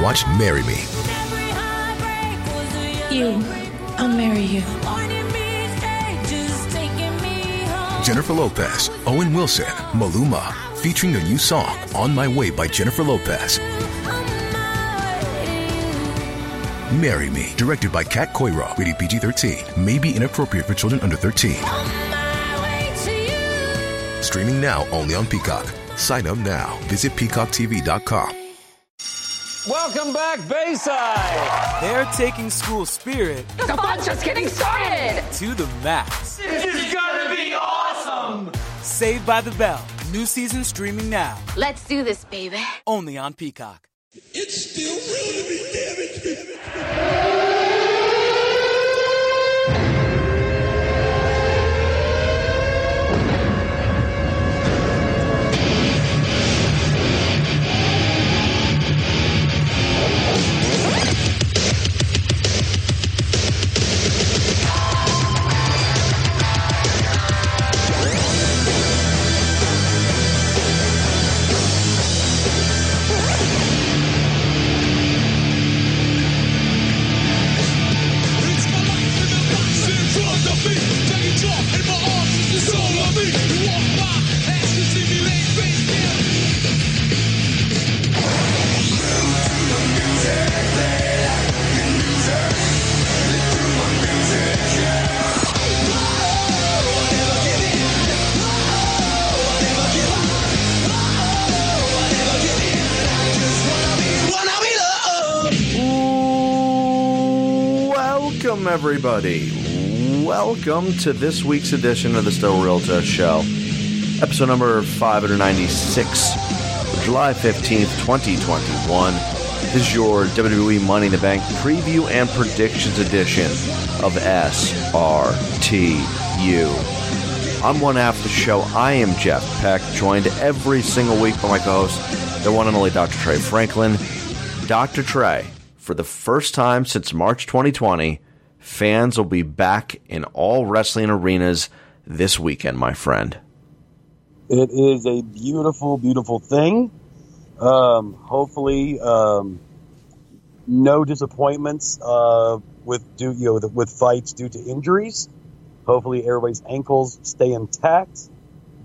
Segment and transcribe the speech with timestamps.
[0.00, 0.78] Watch Marry Me.
[3.10, 3.44] You.
[3.98, 4.62] I'll marry you.
[8.02, 13.58] Jennifer Lopez, Owen Wilson, Maluma, featuring a new song, On My Way by Jennifer Lopez.
[16.98, 21.16] Marry Me, directed by Kat Coiro, rated PG 13, may be inappropriate for children under
[21.16, 21.56] 13.
[24.22, 25.66] Streaming now only on Peacock.
[25.96, 26.78] Sign up now.
[26.84, 28.39] Visit peacocktv.com.
[29.70, 31.80] Welcome back, Bayside.
[31.80, 35.22] They're taking school spirit The fun's just getting started.
[35.34, 36.38] to the max.
[36.38, 38.50] This is gonna be awesome.
[38.82, 39.80] Saved by the Bell.
[40.10, 41.38] New season streaming now.
[41.56, 42.58] Let's do this, baby.
[42.84, 43.86] Only on Peacock.
[44.34, 46.20] It's still real to me, damn it.
[46.24, 47.59] It's
[108.50, 109.48] Welcome, everybody.
[110.26, 113.44] Welcome to this week's edition of the Still Real to Us Show,
[114.20, 116.32] episode number 596,
[117.04, 119.12] July 15th, 2021.
[119.12, 123.46] This is your WWE Money in the Bank preview and predictions edition
[124.04, 124.82] of SRTU.
[127.62, 128.62] I'm one half of the show.
[128.74, 132.76] I am Jeff Peck, joined every single week by my co host, the one and
[132.76, 133.14] only Dr.
[133.18, 133.96] Trey Franklin.
[134.66, 135.04] Dr.
[135.04, 138.20] Trey, for the first time since March 2020,
[138.60, 141.68] fans will be back in all wrestling arenas
[142.06, 143.38] this weekend, my friend.
[144.48, 146.90] It is a beautiful, beautiful thing.
[147.58, 149.60] Um, hopefully, um,
[150.66, 155.28] no disappointments uh, with due, you know, with, fights due to injuries.
[155.86, 158.28] Hopefully, everybody's ankles stay intact.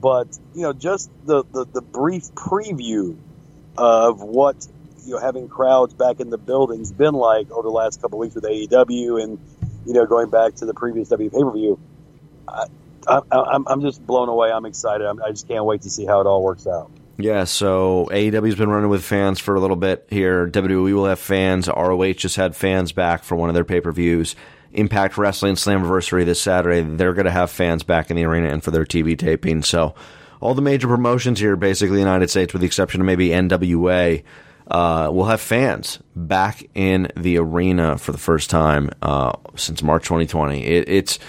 [0.02, 3.18] But you know, just the the, the brief preview
[3.78, 4.68] of what
[5.06, 8.36] you know having crowds back in the buildings been like over the last couple weeks
[8.36, 9.40] with AEW and
[9.86, 11.80] you know going back to the previous W pay per view.
[13.08, 14.52] I'm, I'm just blown away.
[14.52, 15.06] I'm excited.
[15.06, 16.90] I'm, I just can't wait to see how it all works out.
[17.18, 20.48] Yeah, so AEW's been running with fans for a little bit here.
[20.48, 21.68] WWE will have fans.
[21.68, 24.36] ROH just had fans back for one of their pay per views.
[24.74, 28.62] Impact Wrestling Slammiversary this Saturday, they're going to have fans back in the arena and
[28.62, 29.64] for their TV taping.
[29.64, 29.96] So,
[30.42, 34.22] all the major promotions here, basically, United States, with the exception of maybe NWA,
[34.68, 40.04] uh, will have fans back in the arena for the first time uh, since March
[40.04, 40.64] 2020.
[40.64, 41.20] It, it's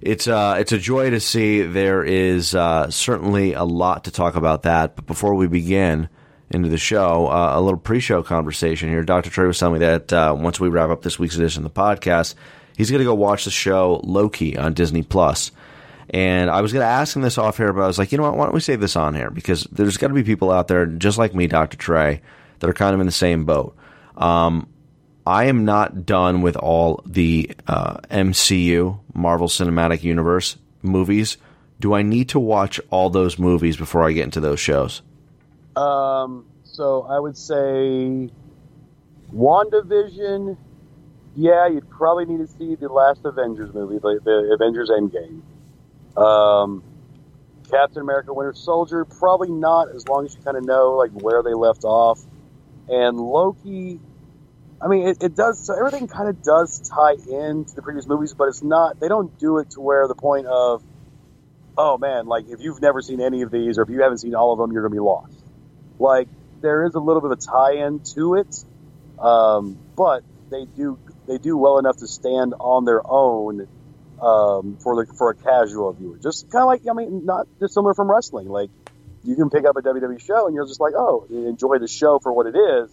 [0.00, 1.62] it's uh, it's a joy to see.
[1.62, 4.96] There is uh, certainly a lot to talk about that.
[4.96, 6.08] But before we begin
[6.50, 9.02] into the show, uh, a little pre-show conversation here.
[9.04, 9.30] Dr.
[9.30, 12.34] Trey was telling me that once we wrap up this week's edition of the podcast,
[12.76, 15.52] he's going to go watch the show Loki on Disney Plus.
[16.12, 18.18] And I was going to ask him this off here, but I was like, you
[18.18, 18.36] know what?
[18.36, 19.30] Why don't we save this on here?
[19.30, 21.76] Because there's got to be people out there just like me, Dr.
[21.76, 22.20] Trey,
[22.60, 23.76] that are kind of in the same boat.
[24.16, 24.68] Um,
[25.26, 31.36] I am not done with all the uh, MCU, Marvel Cinematic Universe movies.
[31.78, 35.02] Do I need to watch all those movies before I get into those shows?
[35.76, 38.30] Um, so I would say
[39.32, 40.56] WandaVision.
[41.36, 45.42] Yeah, you'd probably need to see the last Avengers movie, the, the Avengers Endgame.
[46.20, 46.82] Um,
[47.70, 51.42] Captain America: Winter Soldier, probably not, as long as you kind of know like where
[51.42, 52.20] they left off.
[52.90, 54.00] And Loki,
[54.82, 55.64] I mean, it, it does.
[55.66, 59.00] So everything kind of does tie into the previous movies, but it's not.
[59.00, 60.82] They don't do it to where the point of,
[61.78, 64.34] oh man, like if you've never seen any of these or if you haven't seen
[64.36, 65.44] all of them, you're gonna be lost.
[66.00, 66.28] Like
[66.62, 68.54] there is a little bit of a tie-in to it,
[69.22, 70.98] um, but they do
[71.28, 73.66] they do well enough to stand on their own
[74.22, 76.18] um, for the for a casual viewer.
[76.22, 78.48] Just kind of like I mean, not dissimilar from wrestling.
[78.48, 78.70] Like
[79.24, 82.18] you can pick up a WWE show and you're just like, oh, enjoy the show
[82.18, 82.90] for what it is.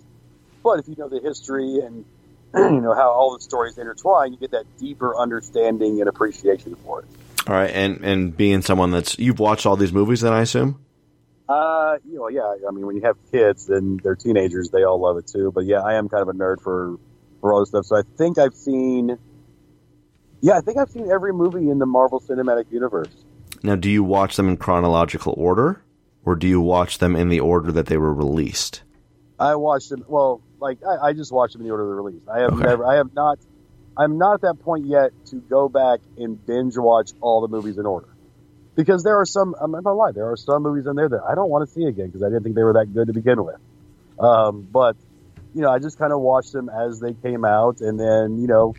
[0.64, 2.06] But if you know the history and
[2.56, 7.02] you know how all the stories intertwine, you get that deeper understanding and appreciation for
[7.02, 7.08] it.
[7.48, 10.80] All right, and and being someone that's you've watched all these movies, then I assume.
[11.48, 12.68] Uh, you know, yeah.
[12.68, 15.52] I mean, when you have kids and they're teenagers, they all love it too.
[15.54, 16.98] But yeah, I am kind of a nerd for
[17.40, 17.86] for all this stuff.
[17.86, 19.18] So I think I've seen.
[20.42, 23.10] Yeah, I think I've seen every movie in the Marvel Cinematic Universe.
[23.64, 25.82] Now, do you watch them in chronological order,
[26.28, 28.84] or do you watch them in the order that they were released?
[29.40, 30.04] I watched them.
[30.10, 32.28] Well, like I, I just watched them in the order they're released.
[32.28, 32.66] I have Okay.
[32.66, 32.86] never.
[32.86, 33.40] I have not.
[33.96, 37.78] I'm not at that point yet to go back and binge watch all the movies
[37.78, 38.10] in order,
[38.76, 39.56] because there are some.
[39.62, 40.12] I'm not gonna lie.
[40.12, 42.28] There are some movies in there that I don't want to see again because I
[42.28, 43.56] didn't think they were that good to begin with.
[44.20, 44.98] Um, but
[45.54, 48.48] you know, I just kind of watched them as they came out, and then you
[48.48, 48.76] know,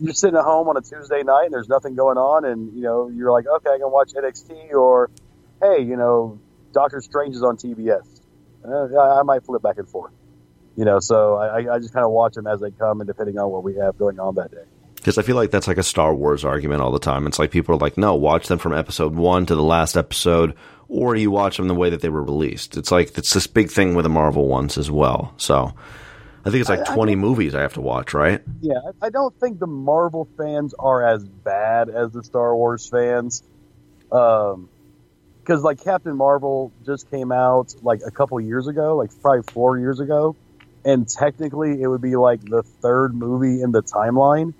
[0.00, 2.82] you're sitting at home on a Tuesday night and there's nothing going on, and you
[2.82, 5.08] know, you're like, okay, I can watch NXT, or
[5.62, 6.40] hey, you know,
[6.78, 8.20] Doctor Strange is on TBS.
[8.64, 10.12] Uh, I I might flip back and forth.
[10.76, 13.36] You know, so I, I just kind of watch them as they come, and depending
[13.36, 14.62] on what we have going on that day.
[14.94, 17.26] Because I feel like that's like a Star Wars argument all the time.
[17.26, 20.54] It's like people are like, no, watch them from episode one to the last episode,
[20.88, 22.76] or you watch them the way that they were released.
[22.76, 25.34] It's like it's this big thing with the Marvel ones as well.
[25.36, 25.72] So
[26.44, 28.40] I think it's like I- I 20 movies I have to watch, right?
[28.60, 32.88] Yeah, I I don't think the Marvel fans are as bad as the Star Wars
[32.88, 33.42] fans.
[34.12, 34.68] Um,
[35.48, 39.78] because like Captain Marvel just came out like a couple years ago, like probably four
[39.78, 40.36] years ago,
[40.84, 44.52] and technically it would be like the third movie in the timeline.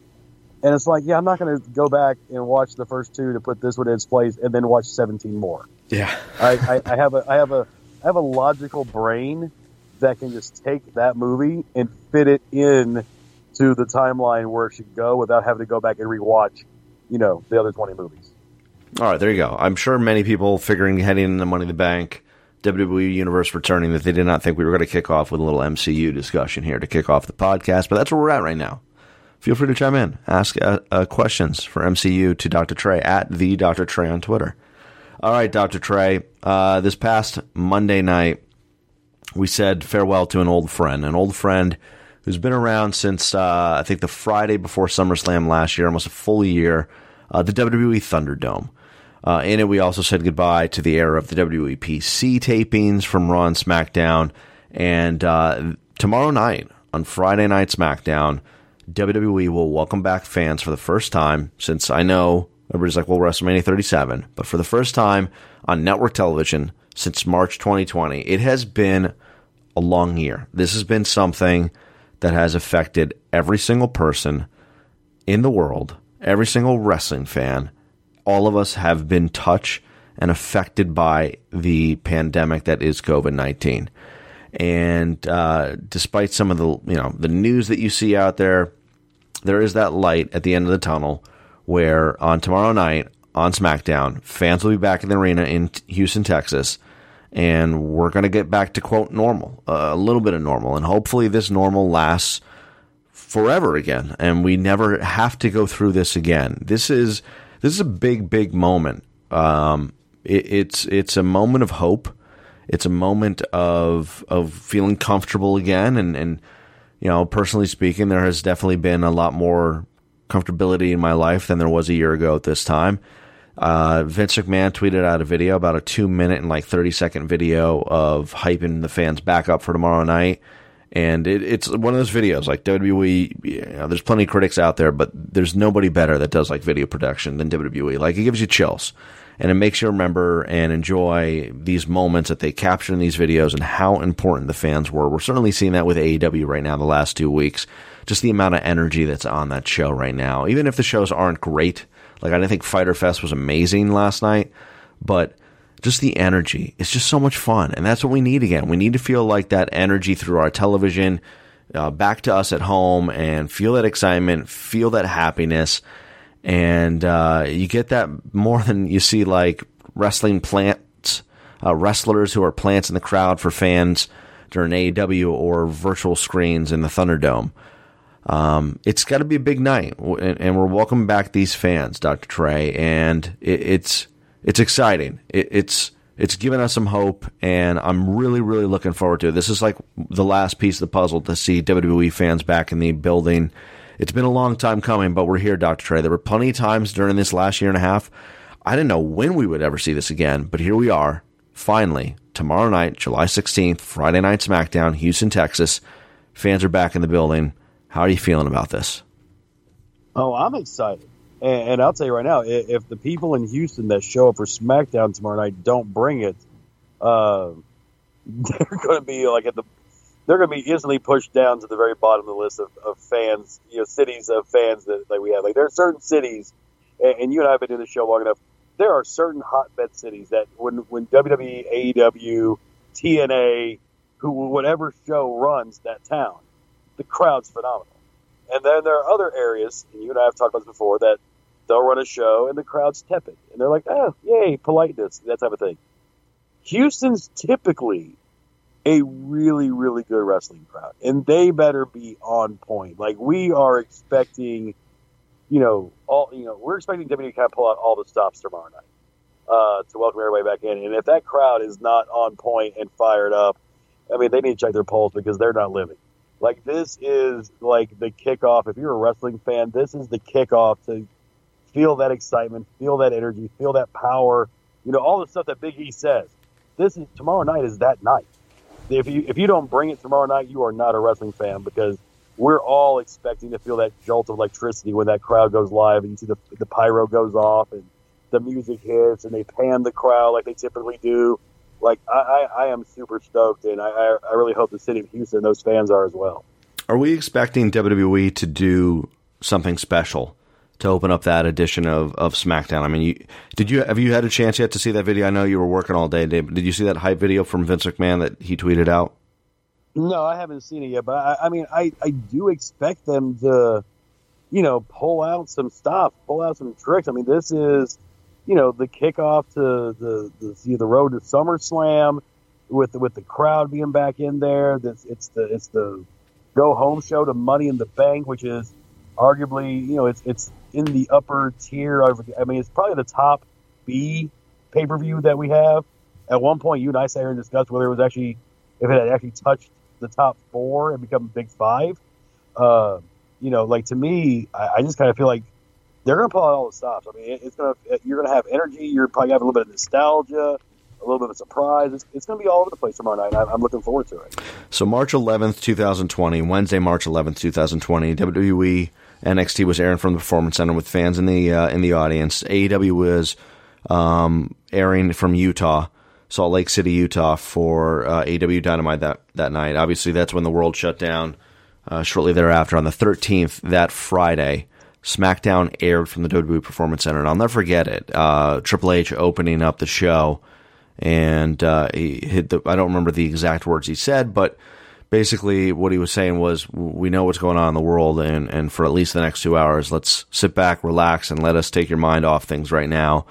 [0.62, 3.34] And it's like, yeah, I'm not going to go back and watch the first two
[3.34, 5.68] to put this one in its place, and then watch 17 more.
[5.88, 6.18] Yeah.
[6.40, 7.66] I, I, I have a I have a
[8.02, 9.52] I have a logical brain
[10.00, 13.04] that can just take that movie and fit it in
[13.56, 16.64] to the timeline where it should go without having to go back and rewatch,
[17.10, 18.30] you know, the other twenty movies.
[19.00, 19.56] All right, there you go.
[19.58, 22.24] I'm sure many people figuring heading into Money in the Bank,
[22.62, 25.40] WWE Universe returning, that they did not think we were going to kick off with
[25.40, 28.42] a little MCU discussion here to kick off the podcast, but that's where we're at
[28.42, 28.80] right now.
[29.40, 32.74] Feel free to chime in, ask uh, uh, questions for MCU to Dr.
[32.74, 33.84] Trey at the Dr.
[33.84, 34.56] Trey on Twitter.
[35.20, 35.78] All right, Dr.
[35.78, 36.22] Trey.
[36.42, 38.42] Uh, this past Monday night,
[39.34, 41.76] we said farewell to an old friend, an old friend
[42.22, 46.10] who's been around since uh, I think the Friday before SummerSlam last year, almost a
[46.10, 46.88] full year.
[47.30, 48.70] Uh, the WWE Thunderdome.
[49.24, 53.04] Uh, in it, we also said goodbye to the era of the WWE PC tapings
[53.04, 54.30] from Raw and SmackDown.
[54.70, 58.40] And uh, tomorrow night, on Friday Night SmackDown,
[58.90, 63.18] WWE will welcome back fans for the first time since I know everybody's like, well,
[63.18, 65.28] WrestleMania 37, but for the first time
[65.66, 68.22] on network television since March 2020.
[68.22, 69.12] It has been
[69.76, 70.48] a long year.
[70.52, 71.70] This has been something
[72.20, 74.46] that has affected every single person
[75.26, 77.70] in the world, every single wrestling fan.
[78.28, 79.82] All of us have been touched
[80.18, 83.88] and affected by the pandemic that is COVID 19.
[84.52, 88.70] And uh, despite some of the you know the news that you see out there,
[89.44, 91.24] there is that light at the end of the tunnel
[91.64, 96.22] where on tomorrow night on SmackDown, fans will be back in the arena in Houston,
[96.22, 96.78] Texas,
[97.32, 100.76] and we're going to get back to quote normal, uh, a little bit of normal,
[100.76, 102.42] and hopefully this normal lasts
[103.10, 106.58] forever again, and we never have to go through this again.
[106.60, 107.22] This is
[107.60, 109.04] this is a big, big moment.
[109.30, 109.92] Um,
[110.24, 112.08] it, it's it's a moment of hope.
[112.68, 116.40] It's a moment of of feeling comfortable again, and and
[117.00, 119.86] you know, personally speaking, there has definitely been a lot more
[120.28, 123.00] comfortability in my life than there was a year ago at this time.
[123.56, 127.28] Uh, Vince McMahon tweeted out a video, about a two minute and like 30 second
[127.28, 130.40] video of hyping the fans back up for tomorrow night.
[130.92, 133.44] And it, it's one of those videos like WWE.
[133.44, 136.62] You know, there's plenty of critics out there, but there's nobody better that does like
[136.62, 137.98] video production than WWE.
[137.98, 138.92] Like it gives you chills
[139.38, 143.52] and it makes you remember and enjoy these moments that they capture in these videos
[143.52, 145.08] and how important the fans were.
[145.08, 147.66] We're certainly seeing that with AEW right now the last two weeks.
[148.06, 150.46] Just the amount of energy that's on that show right now.
[150.46, 151.86] Even if the shows aren't great,
[152.20, 154.50] like I didn't think Fyter Fest was amazing last night,
[155.00, 155.34] but
[155.82, 156.74] just the energy.
[156.78, 157.72] It's just so much fun.
[157.74, 158.68] And that's what we need again.
[158.68, 161.20] We need to feel like that energy through our television
[161.74, 165.82] uh, back to us at home and feel that excitement, feel that happiness
[166.44, 169.62] and uh, you get that more than you see like
[169.94, 171.22] wrestling plants,
[171.64, 174.08] uh, wrestlers who are plants in the crowd for fans
[174.50, 177.52] during AEW or virtual screens in the Thunderdome.
[178.26, 181.98] Um, it's got to be a big night, and, and, we're welcoming back these fans,
[181.98, 182.28] Dr.
[182.28, 184.06] Trey, and it, it's
[184.48, 185.20] it's exciting.
[185.28, 189.32] It, it's it's given us some hope, and I'm really really looking forward to it.
[189.32, 192.78] This is like the last piece of the puzzle to see WWE fans back in
[192.78, 193.52] the building.
[193.98, 195.84] It's been a long time coming, but we're here, Dr.
[195.84, 196.00] Trey.
[196.00, 198.10] There were plenty of times during this last year and a half.
[198.64, 202.16] I didn't know when we would ever see this again, but here we are, finally,
[202.32, 205.82] tomorrow night, July 16th, Friday Night SmackDown, Houston, Texas.
[206.32, 207.52] Fans are back in the building.
[207.88, 209.02] How are you feeling about this?
[210.16, 211.07] Oh, I'm excited.
[211.40, 214.28] And, and I'll tell you right now, if, if the people in Houston that show
[214.28, 216.36] up for SmackDown tomorrow night don't bring it,
[217.00, 217.50] uh,
[218.26, 219.62] they're going to be like at the
[220.26, 222.68] they're going to be instantly pushed down to the very bottom of the list of,
[222.84, 225.42] of fans, you know, cities of fans that, that we have.
[225.42, 226.52] Like there are certain cities,
[227.02, 228.38] and, and you and I have been doing the show long enough.
[228.76, 232.58] There are certain hotbed cities that when when WWE, AEW,
[232.94, 233.78] TNA,
[234.18, 236.36] who whatever show runs that town,
[236.98, 237.86] the crowd's phenomenal.
[238.52, 240.98] And then there are other areas, and you and I have talked about this before,
[241.00, 241.18] that
[241.66, 245.40] they'll run a show and the crowd's tepid, and they're like, "Oh, yay, politeness," that
[245.40, 245.76] type of thing.
[246.62, 248.16] Houston's typically
[248.86, 252.98] a really, really good wrestling crowd, and they better be on point.
[252.98, 254.74] Like we are expecting,
[255.50, 258.08] you know, all you know, we're expecting WWE to kind of pull out all the
[258.08, 258.82] stops tomorrow night
[259.48, 260.84] uh, to welcome everybody back in.
[260.84, 263.58] And if that crowd is not on point and fired up,
[264.12, 265.96] I mean, they need to check their pulse because they're not living.
[266.40, 268.68] Like this is like the kickoff.
[268.68, 271.06] If you're a wrestling fan, this is the kickoff to
[271.72, 274.48] feel that excitement, feel that energy, feel that power.
[274.84, 276.28] You know, all the stuff that Big E says.
[276.76, 278.26] This is tomorrow night is that night.
[278.88, 281.62] If you if you don't bring it tomorrow night, you are not a wrestling fan
[281.62, 281.98] because
[282.36, 286.12] we're all expecting to feel that jolt of electricity when that crowd goes live and
[286.12, 287.84] you see the the pyro goes off and
[288.30, 291.38] the music hits and they pan the crowd like they typically do.
[291.80, 295.10] Like I, I, I am super stoked and I, I, really hope the city of
[295.10, 296.44] Houston, those fans are as well.
[296.88, 299.08] Are we expecting WWE to do
[299.40, 300.36] something special
[300.80, 302.82] to open up that edition of, of SmackDown?
[302.82, 305.26] I mean, you, did you have you had a chance yet to see that video?
[305.26, 306.52] I know you were working all day, Dave.
[306.52, 309.14] Did you see that hype video from Vince McMahon that he tweeted out?
[309.94, 313.38] No, I haven't seen it yet, but I, I mean, I, I do expect them
[313.38, 313.84] to,
[314.50, 317.08] you know, pull out some stuff, pull out some tricks.
[317.08, 317.98] I mean, this is,
[318.48, 322.22] you know, the kickoff to the the, the, road to SummerSlam
[322.70, 324.78] with with the crowd being back in there.
[324.78, 326.02] This it's the it's the
[326.54, 328.72] go home show to Money in the Bank, which is
[329.18, 332.00] arguably, you know, it's it's in the upper tier.
[332.00, 333.44] Of, I mean, it's probably the top
[333.84, 334.30] B
[334.72, 335.84] pay per view that we have.
[336.30, 338.38] At one point, you and I sat here and discussed whether it was actually
[338.80, 339.68] if it had actually touched
[340.00, 342.00] the top four and become a big five.
[342.56, 343.00] Uh,
[343.42, 345.42] you know, like to me, I, I just kind of feel like
[346.08, 347.06] they're going to pull out all the stops.
[347.06, 348.86] I mean, it's going to you're going to have energy.
[348.86, 350.58] You're probably have a little bit of nostalgia,
[351.02, 351.92] a little bit of surprise.
[351.92, 353.34] It's, it's going to be all over the place tomorrow night.
[353.34, 354.40] I'm, looking forward to it.
[354.70, 358.90] So March 11th, 2020, Wednesday, March 11th, 2020, WWE
[359.22, 362.42] NXT was airing from the Performance Center with fans in the uh, in the audience.
[362.44, 363.36] AEW was
[363.90, 365.88] um, airing from Utah,
[366.30, 369.76] Salt Lake City, Utah, for uh, AEW Dynamite that that night.
[369.76, 371.36] Obviously, that's when the world shut down.
[371.86, 374.66] Uh, shortly thereafter, on the 13th, that Friday,
[375.02, 378.10] SmackDown aired from the WWE Performance Center, and I'll never forget it.
[378.14, 380.40] Uh, Triple H opening up the show,
[380.98, 382.60] and uh, he hit the.
[382.66, 384.58] I don't remember the exact words he said, but
[385.10, 388.48] basically what he was saying was, "We know what's going on in the world, and
[388.48, 391.70] and for at least the next two hours, let's sit back, relax, and let us
[391.70, 393.26] take your mind off things right now."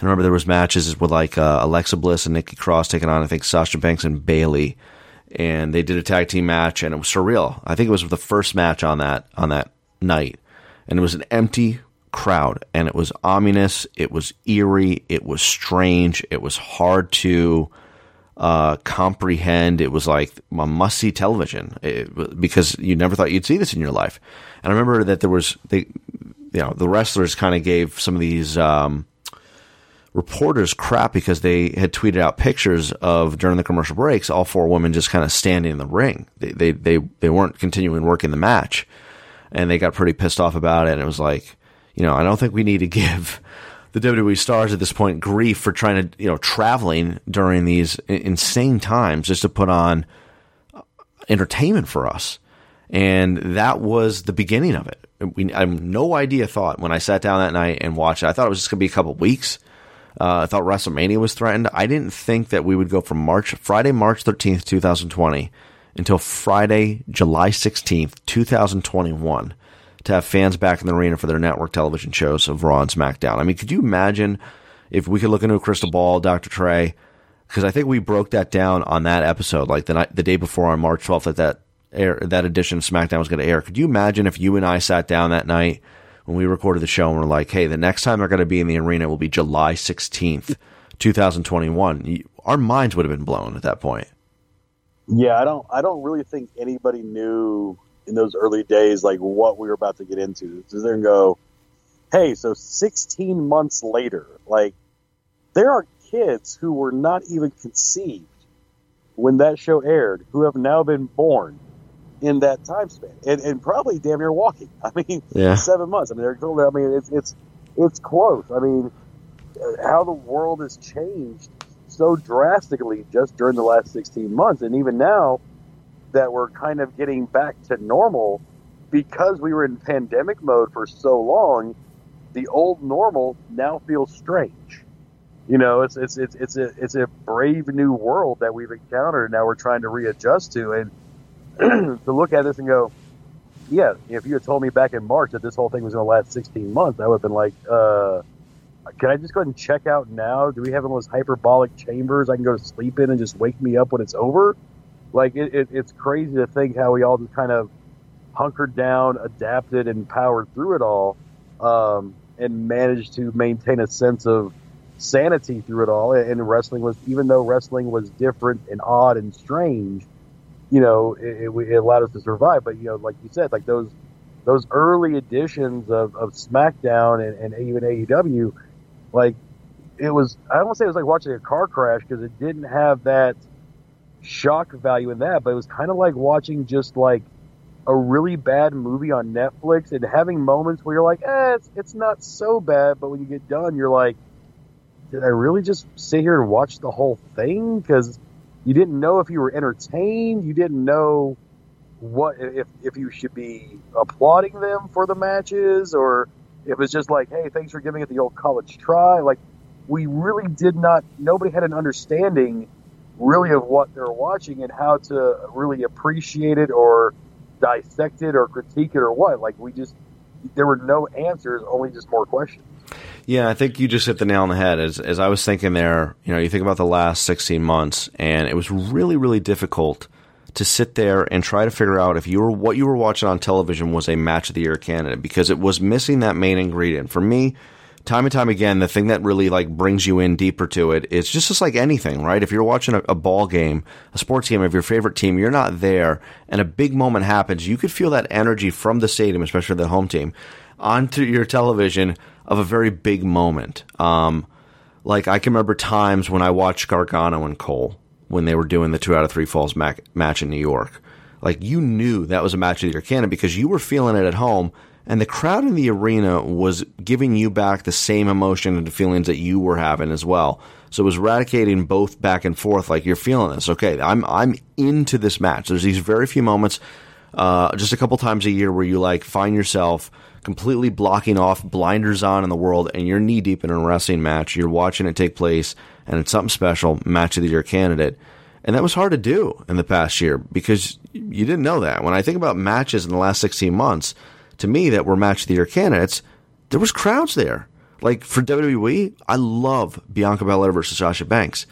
[0.00, 3.22] And remember, there was matches with like uh, Alexa Bliss and Nikki Cross taking on,
[3.22, 4.78] I think, Sasha Banks and Bayley,
[5.32, 7.60] and they did a tag team match, and it was surreal.
[7.64, 10.40] I think it was the first match on that on that night,
[10.88, 11.80] and it was an empty
[12.12, 17.70] crowd, and it was ominous, it was eerie, it was strange, it was hard to
[18.36, 19.80] uh, comprehend.
[19.80, 23.74] It was like a must see television it, because you never thought you'd see this
[23.74, 24.18] in your life.
[24.62, 25.86] And I remember that there was they,
[26.52, 28.58] you know, the wrestlers kind of gave some of these.
[28.58, 29.06] Um,
[30.12, 34.66] reporters crap because they had tweeted out pictures of during the commercial breaks, all four
[34.66, 36.26] women just kind of standing in the ring.
[36.38, 38.88] They, they, they, they weren't continuing working the match
[39.52, 40.92] and they got pretty pissed off about it.
[40.92, 41.56] And it was like,
[41.94, 43.40] you know, I don't think we need to give
[43.92, 47.96] the WWE stars at this point grief for trying to, you know, traveling during these
[48.08, 50.06] insane times just to put on
[51.28, 52.38] entertainment for us.
[52.90, 55.06] And that was the beginning of it.
[55.36, 58.26] We, I have no idea thought when I sat down that night and watched it.
[58.26, 59.58] I thought it was just going to be a couple weeks.
[60.20, 61.68] Uh, I thought WrestleMania was threatened.
[61.72, 65.52] I didn't think that we would go from March, Friday, March 13th, 2020
[66.00, 69.54] until Friday, July 16th, 2021
[70.04, 72.90] to have fans back in the arena for their network television shows of Raw and
[72.90, 73.36] SmackDown.
[73.36, 74.38] I mean, could you imagine
[74.90, 76.48] if we could look into a crystal ball, Dr.
[76.48, 76.94] Trey?
[77.46, 80.36] Because I think we broke that down on that episode, like the night, the day
[80.36, 81.60] before on March 12th that that
[81.92, 83.60] air, that edition of SmackDown was going to air.
[83.60, 85.82] Could you imagine if you and I sat down that night
[86.24, 88.46] when we recorded the show and we're like, hey, the next time they're going to
[88.46, 90.56] be in the arena will be July 16th,
[90.98, 92.24] 2021.
[92.46, 94.08] Our minds would have been blown at that point.
[95.10, 99.58] Yeah, I don't I don't really think anybody knew in those early days like what
[99.58, 100.64] we were about to get into.
[100.68, 101.38] So they're gonna go,
[102.12, 104.74] hey, so 16 months later, like
[105.54, 108.28] there are kids who were not even conceived
[109.16, 111.60] when that show aired who have now been born
[112.22, 114.70] in that time span and, and probably damn near walking.
[114.84, 115.54] I mean, Yeah.
[115.56, 116.10] seven months.
[116.10, 117.36] I mean, they're I mean, it's it's
[117.76, 118.44] it's close.
[118.54, 118.90] I mean,
[119.62, 121.50] uh, how the world has changed
[122.00, 124.62] so drastically just during the last 16 months.
[124.62, 125.38] And even now
[126.12, 128.40] that we're kind of getting back to normal
[128.90, 131.74] because we were in pandemic mode for so long,
[132.32, 134.82] the old normal now feels strange.
[135.46, 139.24] You know, it's it's it's it's a it's a brave new world that we've encountered.
[139.24, 140.90] And now we're trying to readjust to, and
[142.06, 142.92] to look at this and go,
[143.70, 143.94] yeah.
[144.08, 146.08] If you had told me back in March that this whole thing was going to
[146.08, 148.22] last 16 months, I would have been like, uh,
[148.98, 150.50] can I just go ahead and check out now?
[150.50, 153.18] Do we have one of those hyperbolic chambers I can go to sleep in and
[153.18, 154.56] just wake me up when it's over?
[155.12, 157.70] Like it, it, it's crazy to think how we all just kind of
[158.32, 161.16] hunkered down, adapted, and powered through it all,
[161.60, 164.52] um, and managed to maintain a sense of
[164.98, 166.12] sanity through it all.
[166.12, 170.04] And wrestling was, even though wrestling was different and odd and strange,
[170.70, 172.64] you know, it, it, allowed us to survive.
[172.64, 173.90] But you know, like you said, like those
[174.44, 178.54] those early editions of, of SmackDown and, and even AEW,
[179.12, 179.36] like
[179.98, 180.36] it was.
[180.50, 183.36] I don't say it was like watching a car crash because it didn't have that
[184.22, 187.22] shock value in that, but it was kind of like watching just like
[187.86, 191.94] a really bad movie on Netflix and having moments where you're like, eh, it's, it's
[191.94, 194.16] not so bad, but when you get done, you're like,
[195.10, 197.80] did I really just sit here and watch the whole thing?
[197.80, 198.18] Because
[198.64, 201.36] you didn't know if you were entertained, you didn't know
[202.00, 206.28] what if if you should be applauding them for the matches or
[206.66, 209.20] if was just like, hey, thanks for giving it the old college try.
[209.20, 209.38] Like
[209.88, 211.04] we really did not.
[211.18, 212.68] Nobody had an understanding
[213.18, 217.14] really of what they're watching and how to really appreciate it or
[217.60, 219.40] dissect it or critique it or what.
[219.40, 219.94] Like we just
[220.54, 222.64] there were no answers, only just more questions.
[223.26, 224.80] Yeah, I think you just hit the nail on the head.
[224.80, 228.08] As as I was thinking there, you know, you think about the last 16 months,
[228.16, 230.08] and it was really, really difficult
[230.54, 233.28] to sit there and try to figure out if you were what you were watching
[233.28, 236.58] on television was a match of the year candidate because it was missing that main
[236.58, 237.10] ingredient.
[237.10, 237.54] For me,
[238.04, 241.06] time and time again, the thing that really like brings you in deeper to it
[241.12, 242.42] is just just like anything, right?
[242.42, 245.50] If you're watching a, a ball game, a sports game of your favorite team, you're
[245.50, 249.42] not there, and a big moment happens, you could feel that energy from the stadium,
[249.42, 250.32] especially the home team,
[250.78, 253.84] onto your television of a very big moment.
[253.98, 254.46] Um,
[255.04, 257.99] like I can remember times when I watched Gargano and Cole
[258.30, 261.02] when they were doing the two out of three falls mac- match in New York.
[261.42, 264.16] Like you knew that was a match of the year canon because you were feeling
[264.16, 264.72] it at home,
[265.04, 269.26] and the crowd in the arena was giving you back the same emotion and feelings
[269.26, 270.60] that you were having as well.
[270.90, 272.88] So it was radicating both back and forth.
[272.88, 273.68] Like you're feeling this.
[273.68, 275.68] Okay, I'm I'm into this match.
[275.68, 276.78] There's these very few moments,
[277.34, 280.10] uh, just a couple times a year where you like find yourself
[280.42, 284.22] completely blocking off, blinders on in the world, and you're knee deep in a wrestling
[284.22, 284.56] match.
[284.56, 285.74] You're watching it take place,
[286.06, 288.18] and it's something special, match of the year candidate.
[288.64, 292.04] And that was hard to do in the past year because you didn't know that.
[292.04, 294.14] When I think about matches in the last 16 months,
[294.58, 296.22] to me that were match of the year candidates,
[296.68, 297.68] there was crowds there.
[298.02, 301.66] Like for WWE, I love Bianca Belair versus Sasha Banks.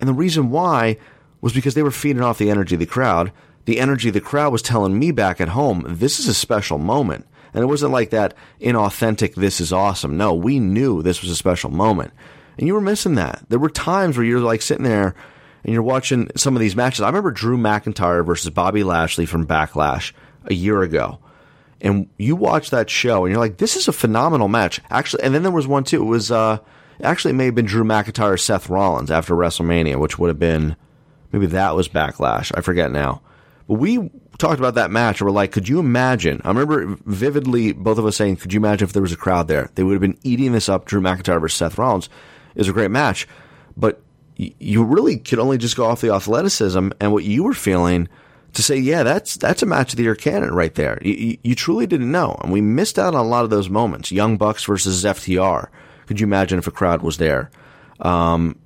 [0.00, 0.98] And the reason why
[1.40, 3.32] was because they were feeding off the energy of the crowd.
[3.66, 6.78] The energy of the crowd was telling me back at home, this is a special
[6.78, 7.26] moment.
[7.52, 10.16] And it wasn't like that inauthentic, this is awesome.
[10.16, 12.12] No, we knew this was a special moment.
[12.58, 13.44] And you were missing that.
[13.48, 15.14] There were times where you're like sitting there
[15.64, 17.00] and you're watching some of these matches.
[17.00, 20.12] I remember Drew McIntyre versus Bobby Lashley from Backlash
[20.46, 21.18] a year ago.
[21.80, 24.80] And you watch that show and you're like, this is a phenomenal match.
[24.90, 26.02] Actually, and then there was one too.
[26.02, 26.58] It was, uh,
[27.02, 30.76] actually it may have been Drew McIntyre, Seth Rollins after WrestleMania, which would have been,
[31.32, 32.52] maybe that was Backlash.
[32.56, 33.22] I forget now.
[33.66, 36.40] But we talked about that match and we're like, could you imagine?
[36.44, 39.48] I remember vividly both of us saying, could you imagine if there was a crowd
[39.48, 39.70] there?
[39.74, 40.84] They would have been eating this up.
[40.84, 42.08] Drew McIntyre versus Seth Rollins
[42.56, 43.26] Was a great match,
[43.76, 44.02] but
[44.36, 48.08] you really could only just go off the athleticism and what you were feeling
[48.54, 50.98] to say, yeah, that's that's a match of the year canon right there.
[51.02, 54.12] You, you, truly didn't know, and we missed out on a lot of those moments.
[54.12, 55.68] Young Bucks versus FTR.
[56.06, 57.50] Could you imagine if a crowd was there?
[58.00, 58.58] Um,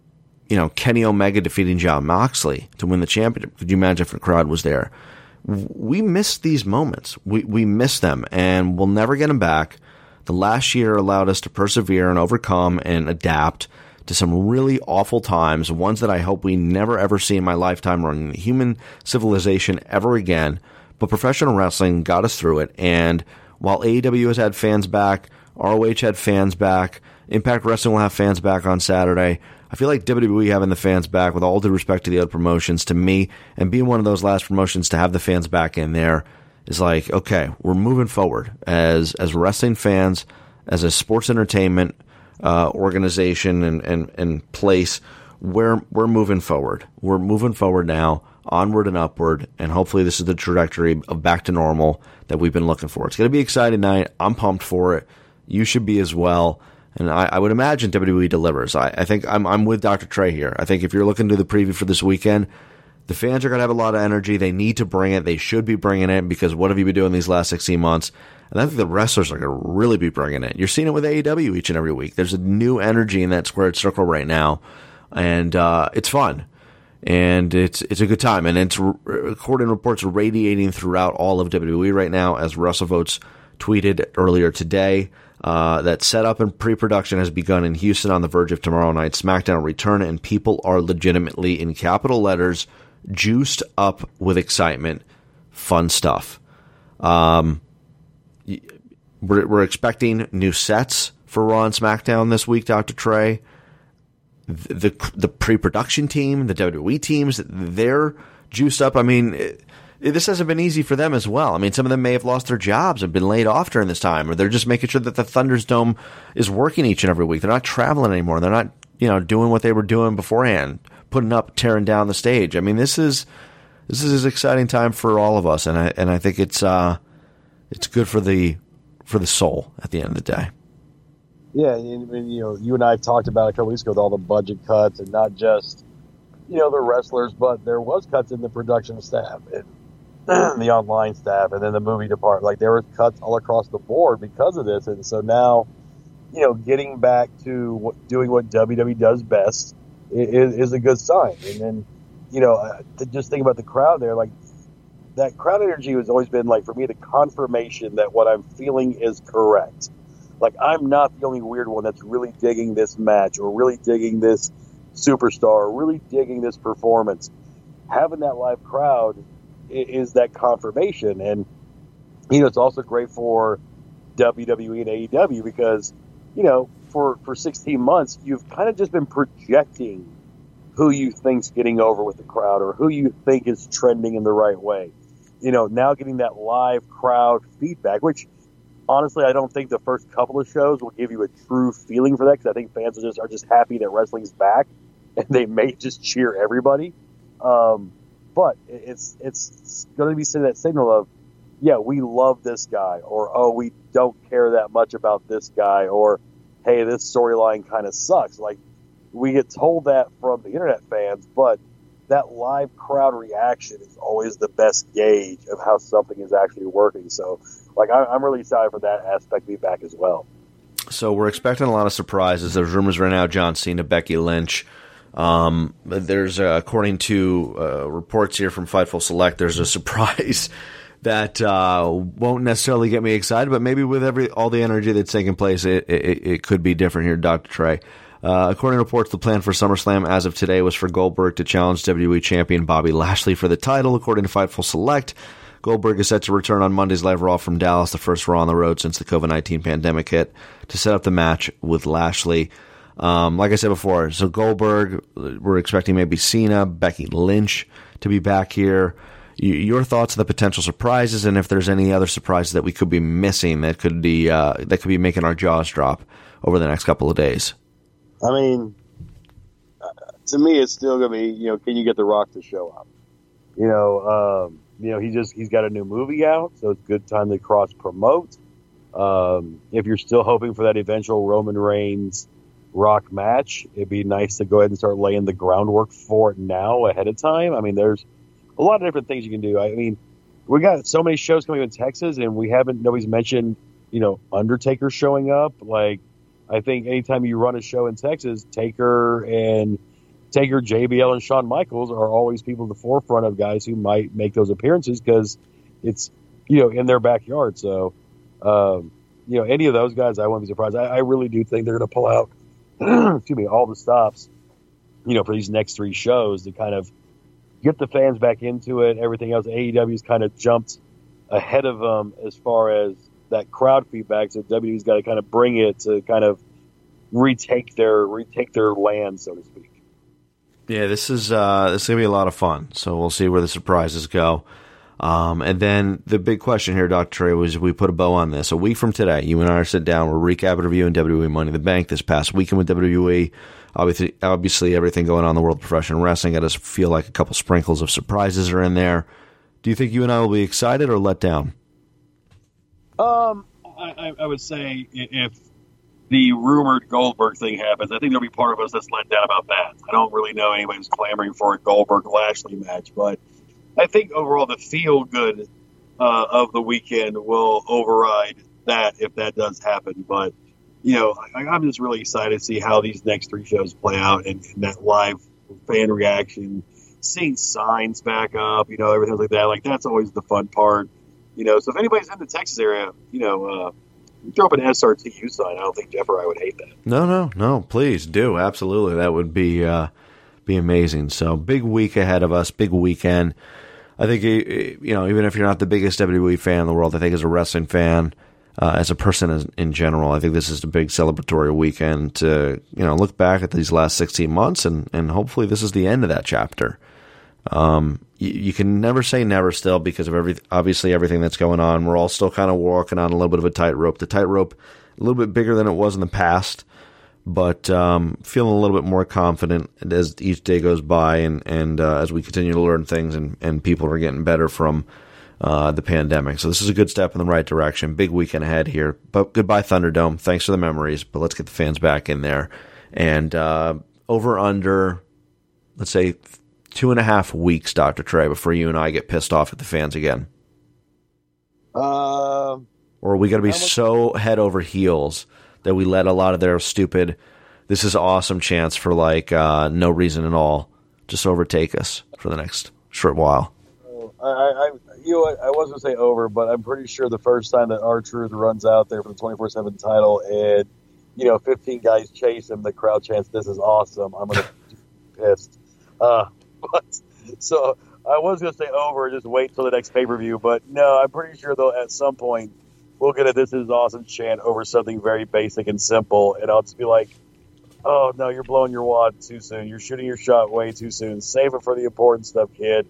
[0.49, 3.57] you know, Kenny Omega defeating Jon Moxley to win the championship.
[3.59, 4.91] Could you imagine if a crowd was there?
[5.45, 7.17] We missed these moments.
[7.25, 9.79] We we miss them, and we'll never get them back.
[10.27, 13.69] The last year allowed us to persevere and overcome and adapt
[14.07, 17.55] to some really awful times, ones that I hope we never ever see in my
[17.55, 20.59] lifetime or in human civilization ever again.
[20.99, 22.75] But professional wrestling got us through it.
[22.77, 23.25] And
[23.59, 28.41] while AEW has had fans back, ROH had fans back, Impact Wrestling will have fans
[28.41, 29.41] back on Saturday.
[29.71, 32.31] I feel like WWE having the fans back, with all due respect to the other
[32.31, 35.77] promotions, to me, and being one of those last promotions to have the fans back
[35.77, 36.25] in there
[36.67, 40.27] is like, okay, we're moving forward as as wrestling fans,
[40.67, 41.95] as a sports entertainment
[42.43, 45.01] uh, organization and, and, and place.
[45.41, 46.87] We're we're moving forward.
[47.01, 51.45] We're moving forward now, onward and upward, and hopefully this is the trajectory of back
[51.45, 53.07] to normal that we've been looking for.
[53.07, 54.09] It's going to be exciting night.
[54.19, 55.07] I'm pumped for it.
[55.47, 56.61] You should be as well.
[56.99, 58.75] And I, I would imagine WWE delivers.
[58.75, 60.07] I, I think I'm, I'm with Dr.
[60.07, 60.57] Trey here.
[60.59, 62.47] I think if you're looking to the preview for this weekend,
[63.07, 64.37] the fans are going to have a lot of energy.
[64.37, 65.25] They need to bring it.
[65.25, 68.11] They should be bringing it because what have you been doing these last 16 months?
[68.51, 70.57] And I think the wrestlers are going to really be bringing it.
[70.57, 72.15] You're seeing it with AEW each and every week.
[72.15, 74.61] There's a new energy in that squared circle right now,
[75.13, 76.47] and uh, it's fun.
[77.03, 81.95] And it's it's a good time, and it's according reports radiating throughout all of WWE
[81.95, 82.37] right now.
[82.37, 83.21] As WrestleVotes
[83.59, 85.11] tweeted earlier today,
[85.45, 89.23] uh, that setup and pre-production has begun in Houston on the verge of tomorrow night's
[89.23, 92.67] SmackDown return, and people are legitimately in capital letters
[93.11, 95.03] juiced up with excitement.
[95.51, 96.41] Fun stuff.
[97.01, 97.61] Um,
[99.21, 102.95] we're, we're expecting new sets for Raw and SmackDown this week, Dr.
[102.95, 103.43] Trey.
[104.47, 108.15] The, the, the pre-production team, the WWE teams, they're
[108.51, 108.97] juiced up.
[108.97, 109.61] I mean, it,
[110.01, 111.55] it, this hasn't been easy for them as well.
[111.55, 113.89] I mean, some of them may have lost their jobs and been laid off during
[113.89, 115.97] this time, or they're just making sure that the Thunder's Dome
[116.35, 117.43] is working each and every week.
[117.43, 118.41] They're not traveling anymore.
[118.41, 120.79] They're not, you know, doing what they were doing beforehand,
[121.11, 122.57] putting up, tearing down the stage.
[122.57, 123.27] I mean, this is
[123.89, 126.63] this is an exciting time for all of us, and I and I think it's
[126.63, 126.99] uh,
[127.71, 128.57] it's good for the
[129.05, 130.51] for the soul at the end of the day.
[131.55, 133.81] Yeah, and, and, you know, you and I have talked about it a couple weeks
[133.81, 135.85] ago with all the budget cuts, and not just
[136.49, 139.65] you know the wrestlers, but there was cuts in the production staff and
[140.27, 142.45] the online staff, and then the movie department.
[142.45, 145.69] Like there were cuts all across the board because of this, and so now,
[146.35, 149.76] you know, getting back to what, doing what WWE does best
[150.11, 151.37] is, is a good sign.
[151.47, 151.87] And then,
[152.31, 154.31] you know, uh, to just think about the crowd there, like
[155.17, 159.01] that crowd energy has always been like for me the confirmation that what I'm feeling
[159.01, 159.91] is correct.
[160.41, 164.21] Like I'm not the only weird one that's really digging this match or really digging
[164.21, 164.53] this
[164.95, 167.31] superstar or really digging this performance.
[167.89, 169.25] Having that live crowd
[169.71, 171.47] is that confirmation, and
[172.31, 173.59] you know it's also great for
[174.17, 175.93] WWE and AEW because
[176.35, 180.09] you know for for 16 months you've kind of just been projecting
[180.77, 184.25] who you think's getting over with the crowd or who you think is trending in
[184.25, 184.91] the right way
[185.41, 188.27] you know, now getting that live crowd feedback, which
[188.89, 192.17] honestly, I don't think the first couple of shows will give you a true feeling
[192.17, 194.67] for that because I think fans are just are just happy that wrestling's back
[195.17, 196.93] and they may just cheer everybody.
[197.41, 197.93] Um,
[198.35, 201.09] but it's it's going to be that signal of,
[201.61, 205.87] yeah, we love this guy, or oh, we don't care that much about this guy,
[205.87, 206.21] or
[206.67, 208.39] hey, this storyline kind of sucks.
[208.39, 208.59] Like
[209.13, 211.59] we get told that from the internet fans, but
[212.09, 217.09] that live crowd reaction is always the best gauge of how something is actually working.
[217.09, 217.41] So,
[217.77, 220.27] like, I'm really excited for that aspect to be back as well.
[220.91, 222.55] So we're expecting a lot of surprises.
[222.55, 224.67] There's rumors right now: John Cena, Becky Lynch.
[225.15, 230.51] Um, there's, uh, according to uh, reports here from Fightful Select, there's a surprise
[231.07, 235.13] that uh, won't necessarily get me excited, but maybe with every all the energy that's
[235.13, 237.81] taking place, it, it, it could be different here, Doctor Trey.
[238.25, 241.45] Uh, according to reports, the plan for SummerSlam as of today was for Goldberg to
[241.45, 243.95] challenge WWE Champion Bobby Lashley for the title.
[243.95, 245.15] According to Fightful Select,
[245.63, 248.49] Goldberg is set to return on Monday's Live Raw from Dallas, the first Raw on
[248.49, 250.33] the road since the COVID 19 pandemic hit,
[250.69, 252.51] to set up the match with Lashley.
[252.99, 257.69] Um, like I said before, so Goldberg, we're expecting maybe Cena, Becky Lynch
[258.01, 258.97] to be back here.
[259.39, 262.89] Your thoughts on the potential surprises, and if there's any other surprises that we could
[262.89, 266.03] be missing that could be uh, that could be making our jaws drop
[266.43, 267.53] over the next couple of days.
[268.23, 268.75] I mean,
[269.81, 269.89] uh,
[270.27, 272.41] to me, it's still going to be, you know, can you get The Rock to
[272.41, 272.87] show up?
[273.57, 276.81] You know, um, you know, he just he's got a new movie out, so it's
[276.87, 278.37] good time to cross promote.
[278.95, 282.27] Um, if you're still hoping for that eventual Roman Reigns
[282.73, 286.39] Rock match, it'd be nice to go ahead and start laying the groundwork for it
[286.39, 287.55] now ahead of time.
[287.55, 288.05] I mean, there's
[288.59, 289.59] a lot of different things you can do.
[289.59, 289.97] I mean,
[290.47, 293.57] we got so many shows coming in Texas, and we haven't nobody's mentioned,
[293.91, 295.55] you know, Undertaker showing up.
[295.61, 296.01] Like,
[296.49, 299.79] I think anytime you run a show in Texas, Taker and
[300.31, 304.15] Taker, JBL, and Shawn Michaels are always people at the forefront of guys who might
[304.15, 305.39] make those appearances because
[305.83, 306.11] it's
[306.49, 307.59] you know in their backyard.
[307.59, 307.95] So
[308.43, 308.93] um,
[309.27, 310.77] you know any of those guys, I wouldn't be surprised.
[310.77, 312.31] I, I really do think they're going to pull out
[313.17, 314.29] excuse me all the stops
[315.07, 316.91] you know for these next three shows to kind of
[317.67, 318.99] get the fans back into it.
[318.99, 320.79] Everything else, AEW's kind of jumped
[321.29, 322.95] ahead of them as far as
[323.31, 324.31] that crowd feedback.
[324.33, 326.41] So WWE's got to kind of bring it to kind of
[327.13, 329.71] retake their retake their land, so to speak.
[330.69, 332.69] Yeah, this is uh, this is gonna be a lot of fun.
[332.73, 334.45] So we'll see where the surprises go.
[334.99, 337.11] Um, and then the big question here, Dr.
[337.11, 338.51] Trey, was we put a bow on this.
[338.51, 341.49] A week from today, you and I are sit down, we're recapping reviewing WWE Money
[341.49, 343.31] in the Bank this past weekend with WWE.
[343.77, 346.35] Obviously, obviously everything going on in the world of professional wrestling.
[346.35, 349.07] I just feel like a couple sprinkles of surprises are in there.
[349.63, 351.53] Do you think you and I will be excited or let down?
[352.99, 355.39] Um, I, I would say if
[356.09, 359.25] the rumored Goldberg thing happens, I think there'll be part of us that's let down
[359.25, 359.75] about that.
[359.89, 363.19] I don't really know anybody who's clamoring for a Goldberg Lashley match, but
[363.77, 365.49] I think overall the feel good
[366.01, 370.05] uh, of the weekend will override that if that does happen.
[370.07, 370.33] But
[370.87, 373.97] you know, I, I'm just really excited to see how these next three shows play
[373.97, 375.21] out and, and that live
[375.67, 376.63] fan reaction,
[377.01, 379.45] seeing signs back up, you know, everything like that.
[379.47, 380.89] Like that's always the fun part.
[381.35, 383.71] You know, so if anybody's in the Texas area, you know, uh,
[384.23, 385.57] an SRTU sign.
[385.57, 386.71] I don't think Jeff or I would hate that.
[386.85, 387.63] No, no, no.
[387.63, 388.39] Please do.
[388.39, 388.95] Absolutely.
[388.95, 389.89] That would be uh,
[390.45, 391.11] be amazing.
[391.11, 392.53] So big week ahead of us.
[392.53, 393.35] Big weekend.
[393.99, 396.95] I think you know, even if you're not the biggest WWE fan in the world,
[396.95, 398.15] I think as a wrestling fan,
[398.59, 402.15] uh, as a person as, in general, I think this is a big celebratory weekend
[402.17, 405.73] to you know look back at these last 16 months and and hopefully this is
[405.73, 406.79] the end of that chapter.
[407.51, 411.61] Um, you, you can never say never still because of every obviously everything that's going
[411.61, 411.85] on.
[411.85, 413.99] We're all still kind of walking on a little bit of a tightrope.
[413.99, 414.55] The tightrope
[414.99, 416.65] a little bit bigger than it was in the past,
[417.27, 421.81] but um, feeling a little bit more confident as each day goes by and and
[421.81, 424.87] uh, as we continue to learn things and and people are getting better from.
[425.39, 426.39] Uh, the pandemic.
[426.39, 427.95] So this is a good step in the right direction.
[427.95, 428.97] Big weekend ahead here.
[429.13, 430.19] But goodbye Thunderdome.
[430.19, 431.05] Thanks for the memories.
[431.05, 432.49] But let's get the fans back in there.
[432.95, 433.75] And uh,
[434.09, 435.03] over under,
[435.77, 436.15] let's say
[436.71, 439.59] two and a half weeks, Doctor Trey, before you and I get pissed off at
[439.59, 440.27] the fans again.
[441.75, 442.57] Uh,
[443.03, 445.27] Or are we going to be so head over heels
[445.65, 447.19] that we let a lot of their stupid,
[447.69, 450.71] this is awesome chance for like uh, no reason at all
[451.09, 453.53] just overtake us for the next short while?
[454.23, 454.71] I, I,
[455.07, 455.41] you know what?
[455.41, 458.33] I was going to say over, but I'm pretty sure the first time that R-Truth
[458.33, 460.69] runs out there for the 24 7 title and,
[461.15, 464.15] you know, 15 guys chase him, the crowd chants, this is awesome.
[464.15, 464.77] I'm going to be
[465.17, 465.59] pissed.
[466.01, 466.27] Uh,
[466.73, 466.85] but,
[467.39, 470.41] so I was going to say over, just wait till the next pay per view.
[470.41, 472.53] But no, I'm pretty sure, though, at some point,
[472.99, 476.37] we'll get a this is awesome chant over something very basic and simple.
[476.41, 477.11] And I'll just be like,
[477.85, 479.69] oh, no, you're blowing your wad too soon.
[479.69, 481.21] You're shooting your shot way too soon.
[481.21, 482.89] Save it for the important stuff, kid.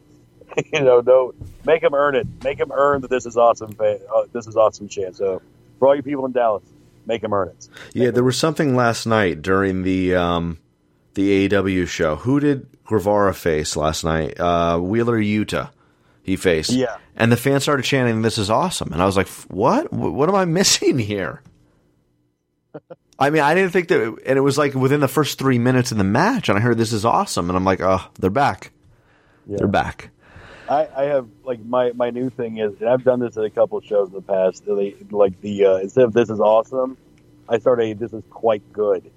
[0.73, 2.27] you know, no, make them earn it.
[2.43, 3.77] Make them earn that this is awesome.
[3.79, 3.95] Uh,
[4.33, 5.17] this is awesome chant.
[5.17, 5.43] So
[5.79, 6.65] for all you people in Dallas,
[7.07, 7.69] make them earn it.
[7.95, 10.59] Yeah, there was something last night during the um,
[11.15, 12.17] the AEW show.
[12.17, 14.39] Who did Guevara face last night?
[14.39, 15.71] Uh, Wheeler Yuta.
[16.23, 16.71] He faced.
[16.71, 16.97] Yeah.
[17.15, 19.93] And the fans started chanting, "This is awesome!" And I was like, "What?
[19.93, 21.43] What am I missing here?"
[23.19, 25.91] I mean, I didn't think that, and it was like within the first three minutes
[25.93, 28.73] of the match, and I heard this is awesome, and I'm like, "Oh, they're back!
[29.47, 30.11] They're back!"
[30.69, 33.51] I, I have like my my new thing is, and I've done this at a
[33.51, 34.65] couple of shows in the past.
[34.67, 36.97] They, like the uh, instead of this is awesome,
[37.49, 39.11] I start a this is quite good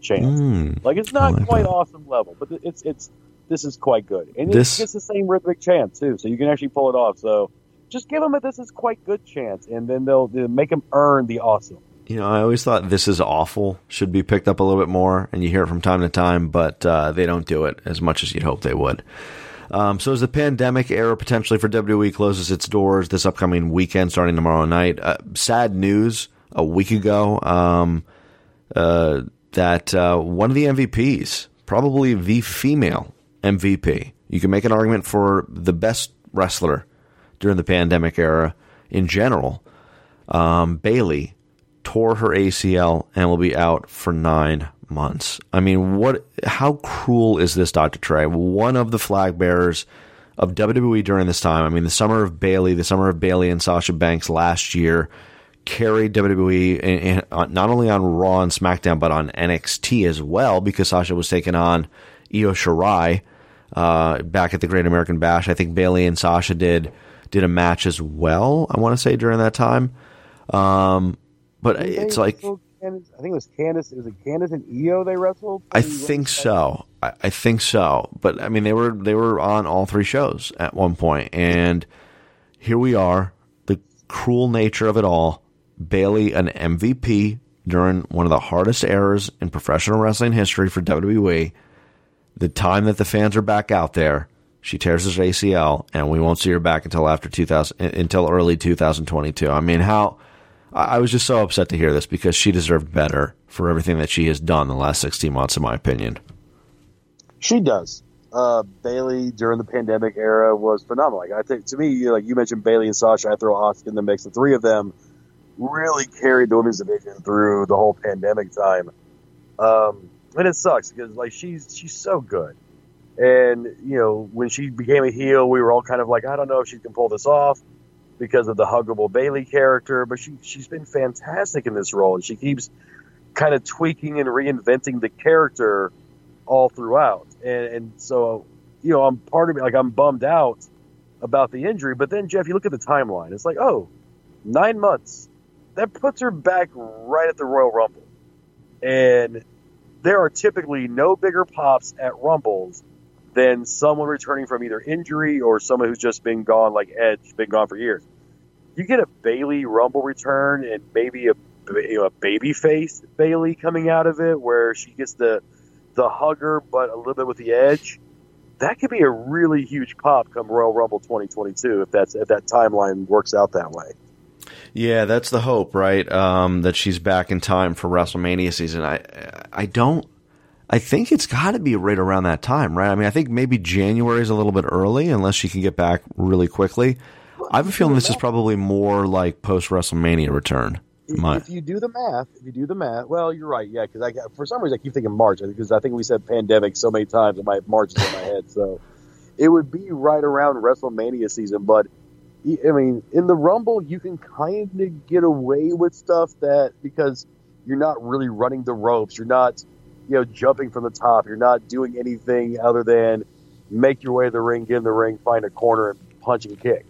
[0.00, 0.24] chant.
[0.24, 1.68] Mm, like it's not like quite that.
[1.68, 3.10] awesome level, but it's it's
[3.48, 6.36] this is quite good, and This- it's, it's the same rhythmic chant too, so you
[6.36, 7.18] can actually pull it off.
[7.18, 7.50] So
[7.88, 10.82] just give them a this is quite good chance, and then they'll, they'll make them
[10.92, 11.78] earn the awesome.
[12.08, 14.88] You know, I always thought "This is awful" should be picked up a little bit
[14.88, 17.78] more, and you hear it from time to time, but uh, they don't do it
[17.84, 19.04] as much as you'd hope they would.
[19.70, 24.12] Um, so, as the pandemic era potentially for WWE closes its doors this upcoming weekend,
[24.12, 28.04] starting tomorrow night, uh, sad news a week ago um,
[28.74, 34.72] uh, that uh, one of the MVPs, probably the female MVP, you can make an
[34.72, 36.86] argument for the best wrestler
[37.40, 38.54] during the pandemic era
[38.90, 39.64] in general,
[40.28, 41.34] um, Bayley
[41.84, 45.40] tore her ACL and will be out for nine months.
[45.52, 46.26] I mean, what?
[46.44, 48.26] How cruel is this, Doctor Trey?
[48.26, 49.86] One of the flag bearers
[50.38, 51.64] of WWE during this time.
[51.64, 55.08] I mean, the summer of Bayley, the summer of Bayley and Sasha Banks last year
[55.64, 60.22] carried WWE in, in, uh, not only on Raw and SmackDown, but on NXT as
[60.22, 61.88] well, because Sasha was taking on
[62.32, 63.22] Io Shirai
[63.74, 65.48] uh, back at the Great American Bash.
[65.48, 66.92] I think Bayley and Sasha did
[67.30, 68.66] did a match as well.
[68.70, 69.92] I want to say during that time.
[70.50, 71.18] Um,
[71.60, 72.40] but it's like
[72.86, 73.98] Candice, I think it was Candice.
[73.98, 75.62] Is it Candice and Io they wrestled?
[75.72, 76.86] I think so.
[77.02, 78.08] I, I think so.
[78.20, 81.84] But I mean, they were they were on all three shows at one point, and
[82.58, 83.32] here we are.
[83.66, 85.42] The cruel nature of it all.
[85.88, 91.52] Bayley, an MVP during one of the hardest eras in professional wrestling history for WWE.
[92.36, 94.28] The time that the fans are back out there,
[94.60, 98.56] she tears her ACL, and we won't see her back until after 2000, until early
[98.56, 99.50] 2022.
[99.50, 100.18] I mean, how
[100.76, 104.10] I was just so upset to hear this because she deserved better for everything that
[104.10, 106.18] she has done the last 16 months, in my opinion.
[107.38, 108.02] She does.
[108.30, 111.20] Uh, Bayley during the pandemic era was phenomenal.
[111.20, 113.94] Like I think to me, like you mentioned Bayley and Sasha, I throw Asuka in
[113.94, 114.24] the mix.
[114.24, 114.92] The three of them
[115.56, 118.90] really carried the women's division through the whole pandemic time.
[119.58, 122.56] Um, and it sucks because like she's she's so good.
[123.16, 126.36] And you know when she became a heel, we were all kind of like, I
[126.36, 127.58] don't know if she can pull this off
[128.18, 130.06] because of the huggable Bayley character.
[130.06, 132.70] But she she's been fantastic in this role, and she keeps
[133.34, 135.92] kind of tweaking and reinventing the character
[136.46, 137.26] all throughout.
[137.44, 138.46] And, and so,
[138.82, 139.60] you know, I'm part of it.
[139.60, 140.58] Like I'm bummed out
[141.20, 143.32] about the injury, but then Jeff, you look at the timeline.
[143.32, 143.88] It's like, oh,
[144.44, 145.28] nine months.
[145.74, 148.02] That puts her back right at the Royal Rumble,
[148.82, 149.44] and
[150.02, 152.82] there are typically no bigger pops at Rumbles
[153.36, 157.50] than someone returning from either injury or someone who's just been gone, like Edge, been
[157.50, 158.02] gone for years.
[158.76, 161.34] You get a Bayley Rumble return and maybe a
[161.68, 165.42] you know, a baby face Bayley coming out of it, where she gets the
[165.94, 168.00] the hugger, but a little bit with the edge.
[168.58, 172.46] That could be a really huge pop come Royal Rumble 2022 if that's if that
[172.46, 173.92] timeline works out that way.
[174.72, 176.10] Yeah, that's the hope, right?
[176.10, 178.82] Um, that she's back in time for WrestleMania season.
[178.82, 179.02] I
[179.52, 180.06] I don't.
[180.68, 182.90] I think it's got to be right around that time, right?
[182.90, 185.76] I mean, I think maybe January is a little bit early, unless she can get
[185.76, 186.98] back really quickly.
[187.52, 190.80] I have a feeling this is probably more like post WrestleMania return.
[191.06, 193.68] If, My- if you do the math, if you do the math, well, you're right,
[193.68, 193.86] yeah.
[193.86, 196.76] Because I for some reason I keep thinking March because I think we said pandemic
[196.76, 198.50] so many times, and my March is in my head.
[198.50, 198.80] So
[199.38, 201.62] it would be right around WrestleMania season.
[201.64, 201.86] But
[202.44, 207.26] I mean, in the Rumble, you can kind of get away with stuff that because
[207.66, 209.64] you're not really running the ropes, you're not,
[210.08, 213.24] you know, jumping from the top, you're not doing anything other than
[213.70, 216.46] make your way to the ring, get in the ring, find a corner, and punch
[216.46, 216.86] and kick.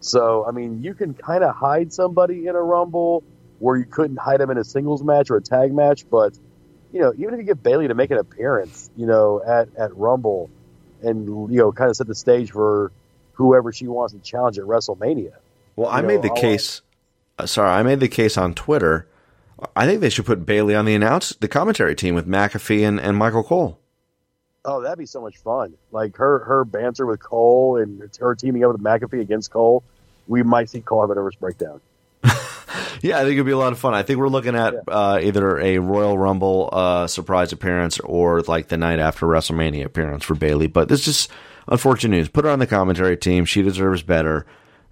[0.00, 3.22] So I mean, you can kind of hide somebody in a Rumble
[3.58, 6.38] where you couldn't hide them in a singles match or a tag match, but
[6.92, 9.96] you know, even if you get Bayley to make an appearance, you know, at, at
[9.96, 10.50] Rumble
[11.02, 12.92] and, you know, kind of set the stage for
[13.32, 15.32] whoever she wants to challenge at WrestleMania.
[15.74, 16.80] Well, I You made the I'll- case.
[17.38, 19.06] Uh, sorry, I made the case on Twitter.
[19.74, 23.00] I think they should put Bayley on the announce the commentary team with McAfee and,
[23.00, 23.78] and Michael Cole.
[24.64, 25.74] Oh, that'd be so much fun.
[25.92, 29.82] Like her, her banter with Cole and her teaming up with McAfee against Cole.
[30.26, 31.80] We might see Cole have a nervous breakdown.
[33.02, 33.94] Yeah, I think it'd be a lot of fun.
[33.94, 38.68] I think we're looking at uh, either a Royal Rumble uh, surprise appearance or like
[38.68, 40.66] the night after WrestleMania appearance for Bayley.
[40.66, 41.30] But this is just
[41.68, 42.28] unfortunate news.
[42.28, 43.44] Put her on the commentary team.
[43.44, 44.46] She deserves better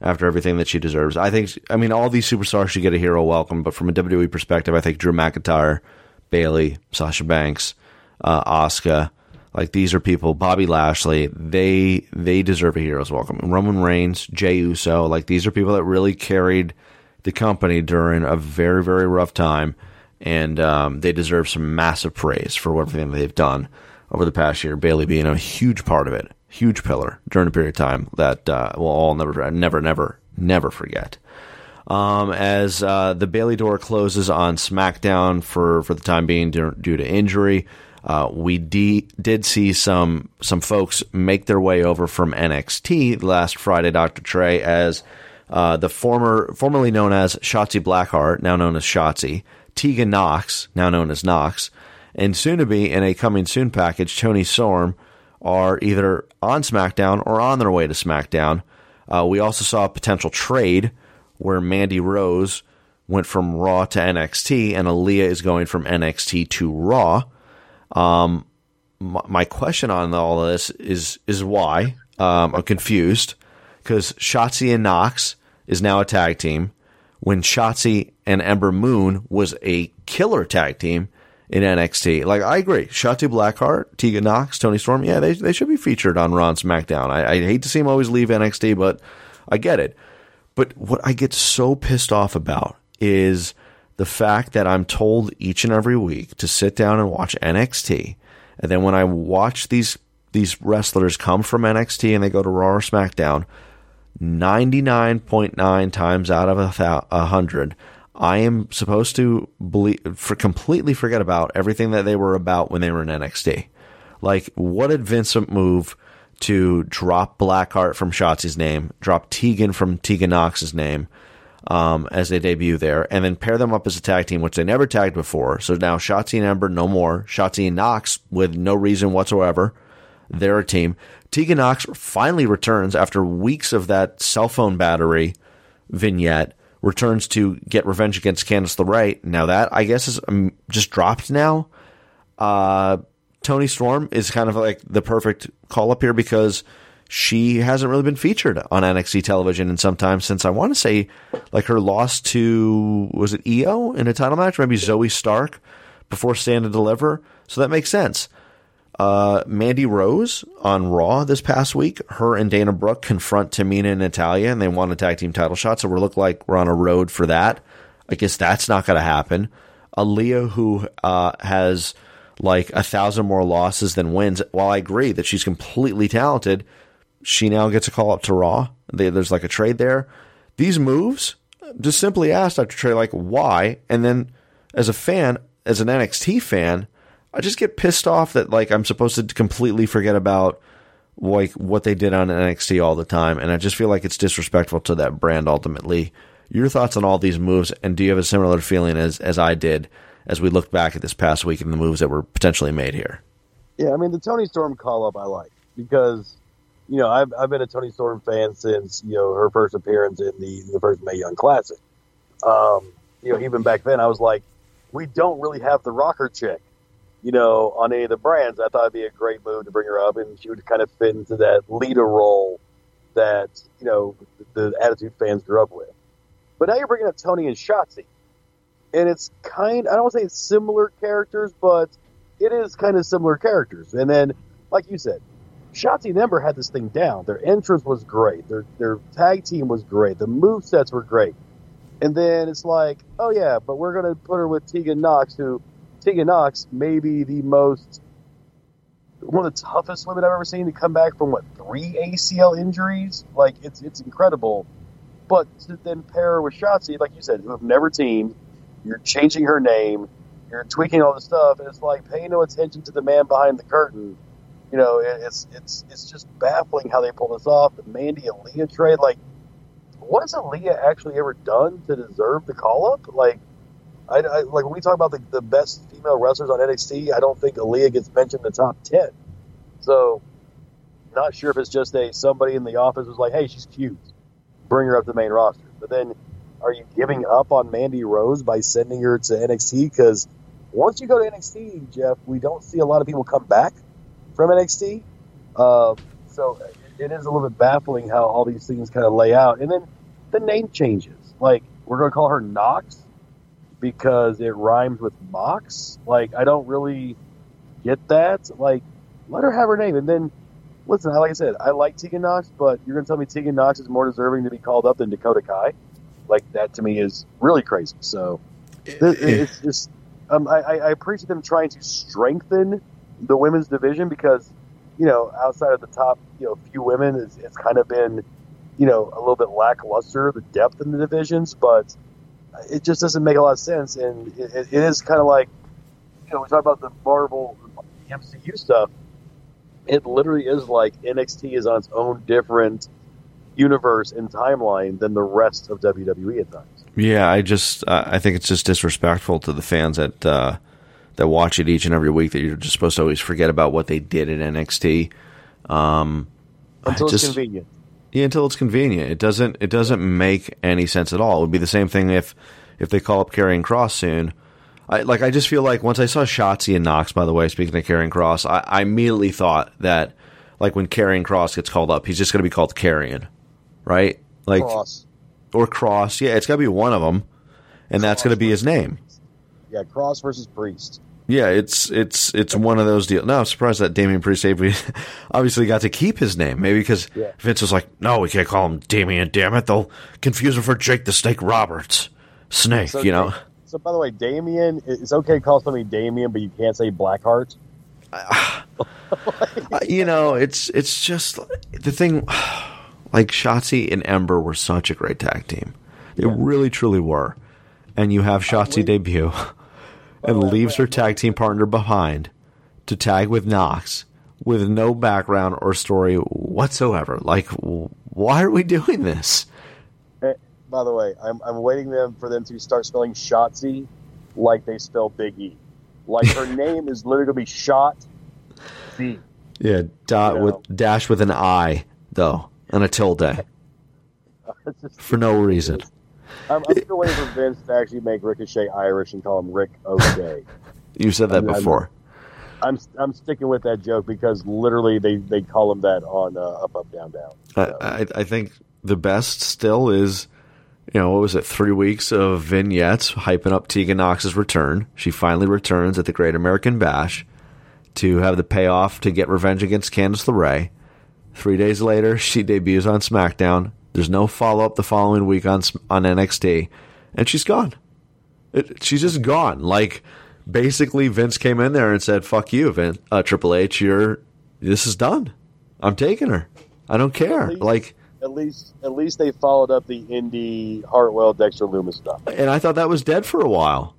[0.04, 1.16] after everything that she deserves.
[1.16, 1.58] I think.
[1.70, 3.64] I mean, all these superstars should get a hero welcome.
[3.64, 5.80] But from a WWE perspective, I think Drew McIntyre,
[6.30, 7.74] Bayley, Sasha Banks,
[8.20, 9.10] uh, Asuka.
[9.56, 13.38] Like these are people, Bobby Lashley, they they deserve a hero's welcome.
[13.42, 16.74] Roman Reigns, Jey Uso, like these are people that really carried
[17.22, 19.76] the company during a very very rough time,
[20.20, 23.68] and um, they deserve some massive praise for everything they've done
[24.10, 24.76] over the past year.
[24.76, 28.48] Bayley being a huge part of it, huge pillar during a period of time that
[28.48, 31.18] uh, we'll all never never never never forget
[31.86, 36.74] um, as uh, the Bayley door closes on SmackDown for, for the time being due,
[36.80, 37.66] due to injury.
[38.02, 43.56] Uh, we de- did see some some folks make their way over from NXT last
[43.56, 44.20] Friday, Dr.
[44.22, 45.02] Trey, as
[45.48, 49.42] uh, the former formerly known as Shotzi Blackheart, now known as Shotzi,
[49.74, 51.70] Tegan Knox, now known as Knox,
[52.14, 54.94] and soon to be in a coming soon package, Toni Storm,
[55.44, 58.62] are either on SmackDown or on their way to SmackDown.
[59.06, 60.90] Uh, we also saw a potential trade
[61.36, 62.62] where Mandy Rose
[63.06, 67.24] went from Raw to NXT, and Aaliyah is going from NXT to Raw.
[67.92, 68.46] Um,
[68.98, 73.34] my, my question on all of this is is why um, I'm confused
[73.82, 76.72] because Shotzi and Knox is now a tag team
[77.20, 81.08] when Shotzi and Ember Moon was a killer tag team
[81.48, 82.24] in NXT.
[82.24, 86.18] Like I agree, Shotzi Blackheart, Tegan Knox, Toni Storm, yeah, they they should be featured
[86.18, 87.10] on Raw and SmackDown.
[87.10, 89.00] I, I hate to see them always leave NXT, but
[89.48, 89.96] I get it.
[90.54, 93.54] But what I get so pissed off about is
[93.96, 98.16] the fact that I'm told each and every week to sit down and watch NXT,
[98.58, 99.98] and then when I watch these
[100.32, 103.44] these wrestlers come from NXT and they go to Raw or SmackDown,
[104.20, 107.76] 99.9 times out of a hundred,
[108.14, 112.80] I am supposed to believe, for completely forget about everything that they were about when
[112.80, 113.66] they were in NXT.
[114.20, 115.96] Like, what did Vince move
[116.40, 121.08] to drop Blackheart from Shotzi's name, drop Tegan from Tegan Knox's name
[121.68, 124.56] um, as they debut there, and then pair them up as a tag team, which
[124.56, 125.60] they never tagged before.
[125.60, 127.24] So now Shotzi and Ember, no more.
[127.28, 129.74] Shotzi and Knox with no reason whatsoever.
[130.30, 130.96] They're a team.
[131.30, 135.34] Tegan Knox finally returns after weeks of that cell phone battery
[135.90, 136.54] vignette.
[136.84, 139.24] Returns to get revenge against Candice LeRae.
[139.24, 141.68] Now that I guess is um, just dropped now.
[142.38, 142.98] Uh,
[143.42, 146.62] Toni Storm is kind of like the perfect call up here because
[147.08, 150.80] she hasn't really been featured on NXT television in some time since I want to
[150.80, 151.08] say
[151.52, 155.60] like her loss to was it Io in a title match, maybe Zoey Stark
[156.10, 157.22] before Stand and Deliver.
[157.48, 158.28] So that makes sense.
[158.98, 164.00] Uh, Mandy Rose on Raw this past week, her and Dana Brooke confront Tamina and
[164.00, 165.80] Natalya, and they want a tag team title shot.
[165.80, 167.60] So we look like we're on a road for that.
[168.08, 169.48] I guess that's not going to happen.
[169.96, 171.94] Aaliyah who uh, has
[172.40, 174.42] like a thousand more losses than wins.
[174.52, 176.64] While I agree that she's completely talented,
[177.22, 178.68] she now gets a call up to Raw.
[178.92, 180.08] They, there's like a trade there.
[180.56, 181.36] These moves,
[181.80, 183.78] just simply asked after trade, like why?
[183.88, 184.30] And then
[184.74, 186.86] as a fan, as an NXT fan,
[187.34, 190.60] I just get pissed off that like I'm supposed to completely forget about
[191.20, 194.16] like what they did on NXT all the time, and I just feel like it's
[194.16, 196.12] disrespectful to that brand ultimately.
[196.48, 199.38] Your thoughts on all these moves, and do you have a similar feeling as as
[199.38, 199.88] I did
[200.26, 202.94] as we look back at this past week and the moves that were potentially made
[202.94, 203.22] here?
[203.76, 206.36] Yeah, I mean the Toni Storm call up I like because
[206.88, 210.20] you know I've I've been a Toni Storm fan since you know her first appearance
[210.20, 211.78] in the the first Mae Young Classic.
[212.46, 214.42] Um, you know, even back then I was like,
[214.92, 216.60] we don't really have the rocker chick,
[217.24, 218.60] you know, on any of the brands.
[218.60, 220.82] I thought it'd be a great move to bring her up, and she would kind
[220.82, 222.60] of fit into that leader role
[223.14, 223.48] that
[223.80, 224.14] you know
[224.52, 225.88] the Attitude fans grew up with.
[226.58, 228.04] But now you're bringing up Toni and Shotzi,
[228.92, 229.88] and it's kind.
[229.88, 231.88] I don't want to say similar characters, but
[232.38, 233.94] it is kind of similar characters.
[233.94, 234.34] And then,
[234.70, 235.22] like you said,
[235.72, 237.24] Shotzi and Ember had this thing down.
[237.24, 238.46] Their entrance was great.
[238.48, 240.18] Their their tag team was great.
[240.18, 241.34] The move sets were great.
[242.02, 245.62] And then it's like, oh yeah, but we're gonna put her with Tegan Knox, who
[246.04, 248.02] Tegan Knox may be the most
[249.20, 252.58] one of the toughest women I've ever seen to come back from what three ACL
[252.58, 253.24] injuries.
[253.34, 254.66] Like it's it's incredible.
[255.28, 258.34] But to then pair with Shotzi, like you said, who have never teamed,
[258.84, 260.08] you're changing her name,
[260.50, 263.58] you're tweaking all this stuff, and it's like paying no attention to the man behind
[263.58, 264.18] the curtain.
[264.70, 267.74] You know, it's it's it's just baffling how they pull this off.
[267.76, 269.16] The Mandy Aaliyah trade, like,
[270.00, 273.14] what has Aaliyah actually ever done to deserve the call up?
[273.14, 273.38] Like,
[274.08, 277.20] I, I like when we talk about the, the best female wrestlers on NXT, I
[277.20, 279.08] don't think Aaliyah gets mentioned in the top ten.
[279.80, 280.22] So,
[281.14, 283.98] not sure if it's just a somebody in the office was like, "Hey, she's cute,
[284.68, 286.14] bring her up to the main roster." But then,
[286.60, 289.90] are you giving up on Mandy Rose by sending her to NXT?
[289.90, 290.28] Because
[290.72, 293.72] once you go to NXT, Jeff, we don't see a lot of people come back
[294.34, 295.02] from NXT.
[295.56, 295.94] Uh,
[296.26, 296.58] so
[296.98, 299.60] it is a little bit baffling how all these things kind of lay out.
[299.60, 299.86] And then
[300.30, 301.34] the name changes.
[301.40, 303.03] Like we're going to call her Knox
[303.84, 305.98] because it rhymes with Mox.
[306.06, 307.16] Like I don't really
[307.84, 308.50] get that.
[308.58, 308.82] Like
[309.28, 309.94] let her have her name.
[309.94, 310.32] And then
[310.86, 313.54] listen, like I said, I like Tegan Knox, but you're going to tell me Tegan
[313.54, 315.74] Knox is more deserving to be called up than Dakota Kai?
[316.28, 317.96] Like that to me is really crazy.
[318.00, 318.40] So
[318.86, 319.90] it, it's just
[320.30, 322.80] um, I, I appreciate them trying to strengthen
[323.20, 324.50] the women's division because
[324.98, 328.24] you know outside of the top you know few women it's, it's kind of been
[328.78, 331.94] you know a little bit lackluster the depth in the divisions but
[332.70, 335.48] it just doesn't make a lot of sense and it, it is kind of like
[336.26, 337.56] you know we talk about the Marvel
[338.08, 338.90] the MCU stuff
[339.86, 342.88] it literally is like NXT is on its own different
[343.56, 346.84] universe and timeline than the rest of WWE at times.
[346.96, 350.56] Yeah, I just uh, I think it's just disrespectful to the fans that uh,
[351.16, 353.72] that watch it each and every week that you're just supposed to always forget about
[353.72, 355.12] what they did at NXT.
[355.68, 356.28] Um,
[356.84, 357.66] Until just, it's convenient.
[358.14, 359.10] Yeah, until it's convenient.
[359.10, 361.38] It doesn't it doesn't make any sense at all.
[361.38, 362.32] It would be the same thing if
[362.78, 364.32] if they call up Karrion Cross soon.
[364.88, 367.48] I like I just feel like once I saw Shotzi and Knox, by the way,
[367.48, 370.14] speaking of Karrion Cross, I, I immediately thought that
[370.60, 373.26] like when Karrion Cross gets called up, he's just going to be called Karrion,
[373.84, 374.20] right?
[374.46, 375.06] Like Cross.
[375.52, 376.20] or Cross.
[376.20, 377.24] Yeah, it's got to be one of them,
[377.90, 378.98] and that's going to be his name.
[379.72, 381.00] Yeah, Cross versus Priest.
[381.26, 383.24] Yeah, it's it's it's one of those deals.
[383.24, 384.44] No, I'm surprised that Damian Priest
[385.30, 386.60] obviously got to keep his name.
[386.60, 387.32] Maybe because Yeah.
[387.38, 389.30] Vince was like, "No, we can't call him Damian.
[389.32, 392.10] Damn it, they'll confuse him for Jake the Snake Roberts,
[392.50, 393.32] Snake." So, you know,
[393.64, 396.90] So by the way, Damien, it's okay to call somebody Damien, but you can't say
[396.90, 397.56] Blackheart.
[399.70, 401.38] Uh, you know, it's it's just
[401.72, 402.26] the thing.
[403.12, 405.72] Like Shotzi and Ember were such a great tag team.
[406.16, 407.36] They really, truly were.
[407.96, 409.30] And you have Shotzi debut
[410.26, 412.30] and leaves her tag team partner behind
[412.86, 414.04] to tag with Knox
[414.44, 417.18] with no background or story whatsoever.
[417.20, 419.46] Like, why are we doing this?
[420.22, 420.34] Eh,
[420.70, 423.86] By the way, I'm, I'm waiting them for them to start spelling Shotzi
[424.36, 425.56] like they spell Big E.
[426.06, 427.96] Like her name is literally going to be Shot
[428.96, 429.18] Z.
[429.60, 430.44] Yeah, dot You know.
[430.46, 433.44] with dash with an I though and a tilde
[434.98, 435.80] for no reason.
[436.50, 439.70] I'm, I'm still waiting for Vince to actually make Ricochet Irish and call him Rick
[439.86, 440.42] O'Shea.
[440.96, 441.90] You said that I'm- I'm- before.
[442.62, 446.40] I'm I'm sticking with that joke because literally they, they call him that on uh,
[446.40, 447.32] Up Up Down Down.
[447.56, 450.28] I, I, I think the best still is,
[450.94, 451.44] you know, what was it?
[451.44, 454.86] Three weeks of vignettes hyping up Tegan Knox's return.
[454.94, 457.26] She finally returns at the Great American Bash
[457.96, 460.70] to have the payoff to get revenge against Candice LeRae.
[461.34, 463.72] Three days later, she debuts on SmackDown.
[463.94, 466.68] There's no follow up the following week on on NXT,
[467.14, 467.74] and she's gone.
[468.52, 469.60] It, she's just gone.
[469.60, 470.02] Like
[470.50, 473.80] basically, Vince came in there and said, "Fuck you, Vince, uh, Triple H.
[473.80, 474.20] You're
[474.60, 475.32] this is done.
[475.80, 476.48] I'm taking her.
[476.88, 481.66] I don't care." Like, At least, at least they followed up the Indi Hartwell Dexter
[481.66, 482.20] Lumis stuff.
[482.26, 483.94] and I thought that was dead for a while.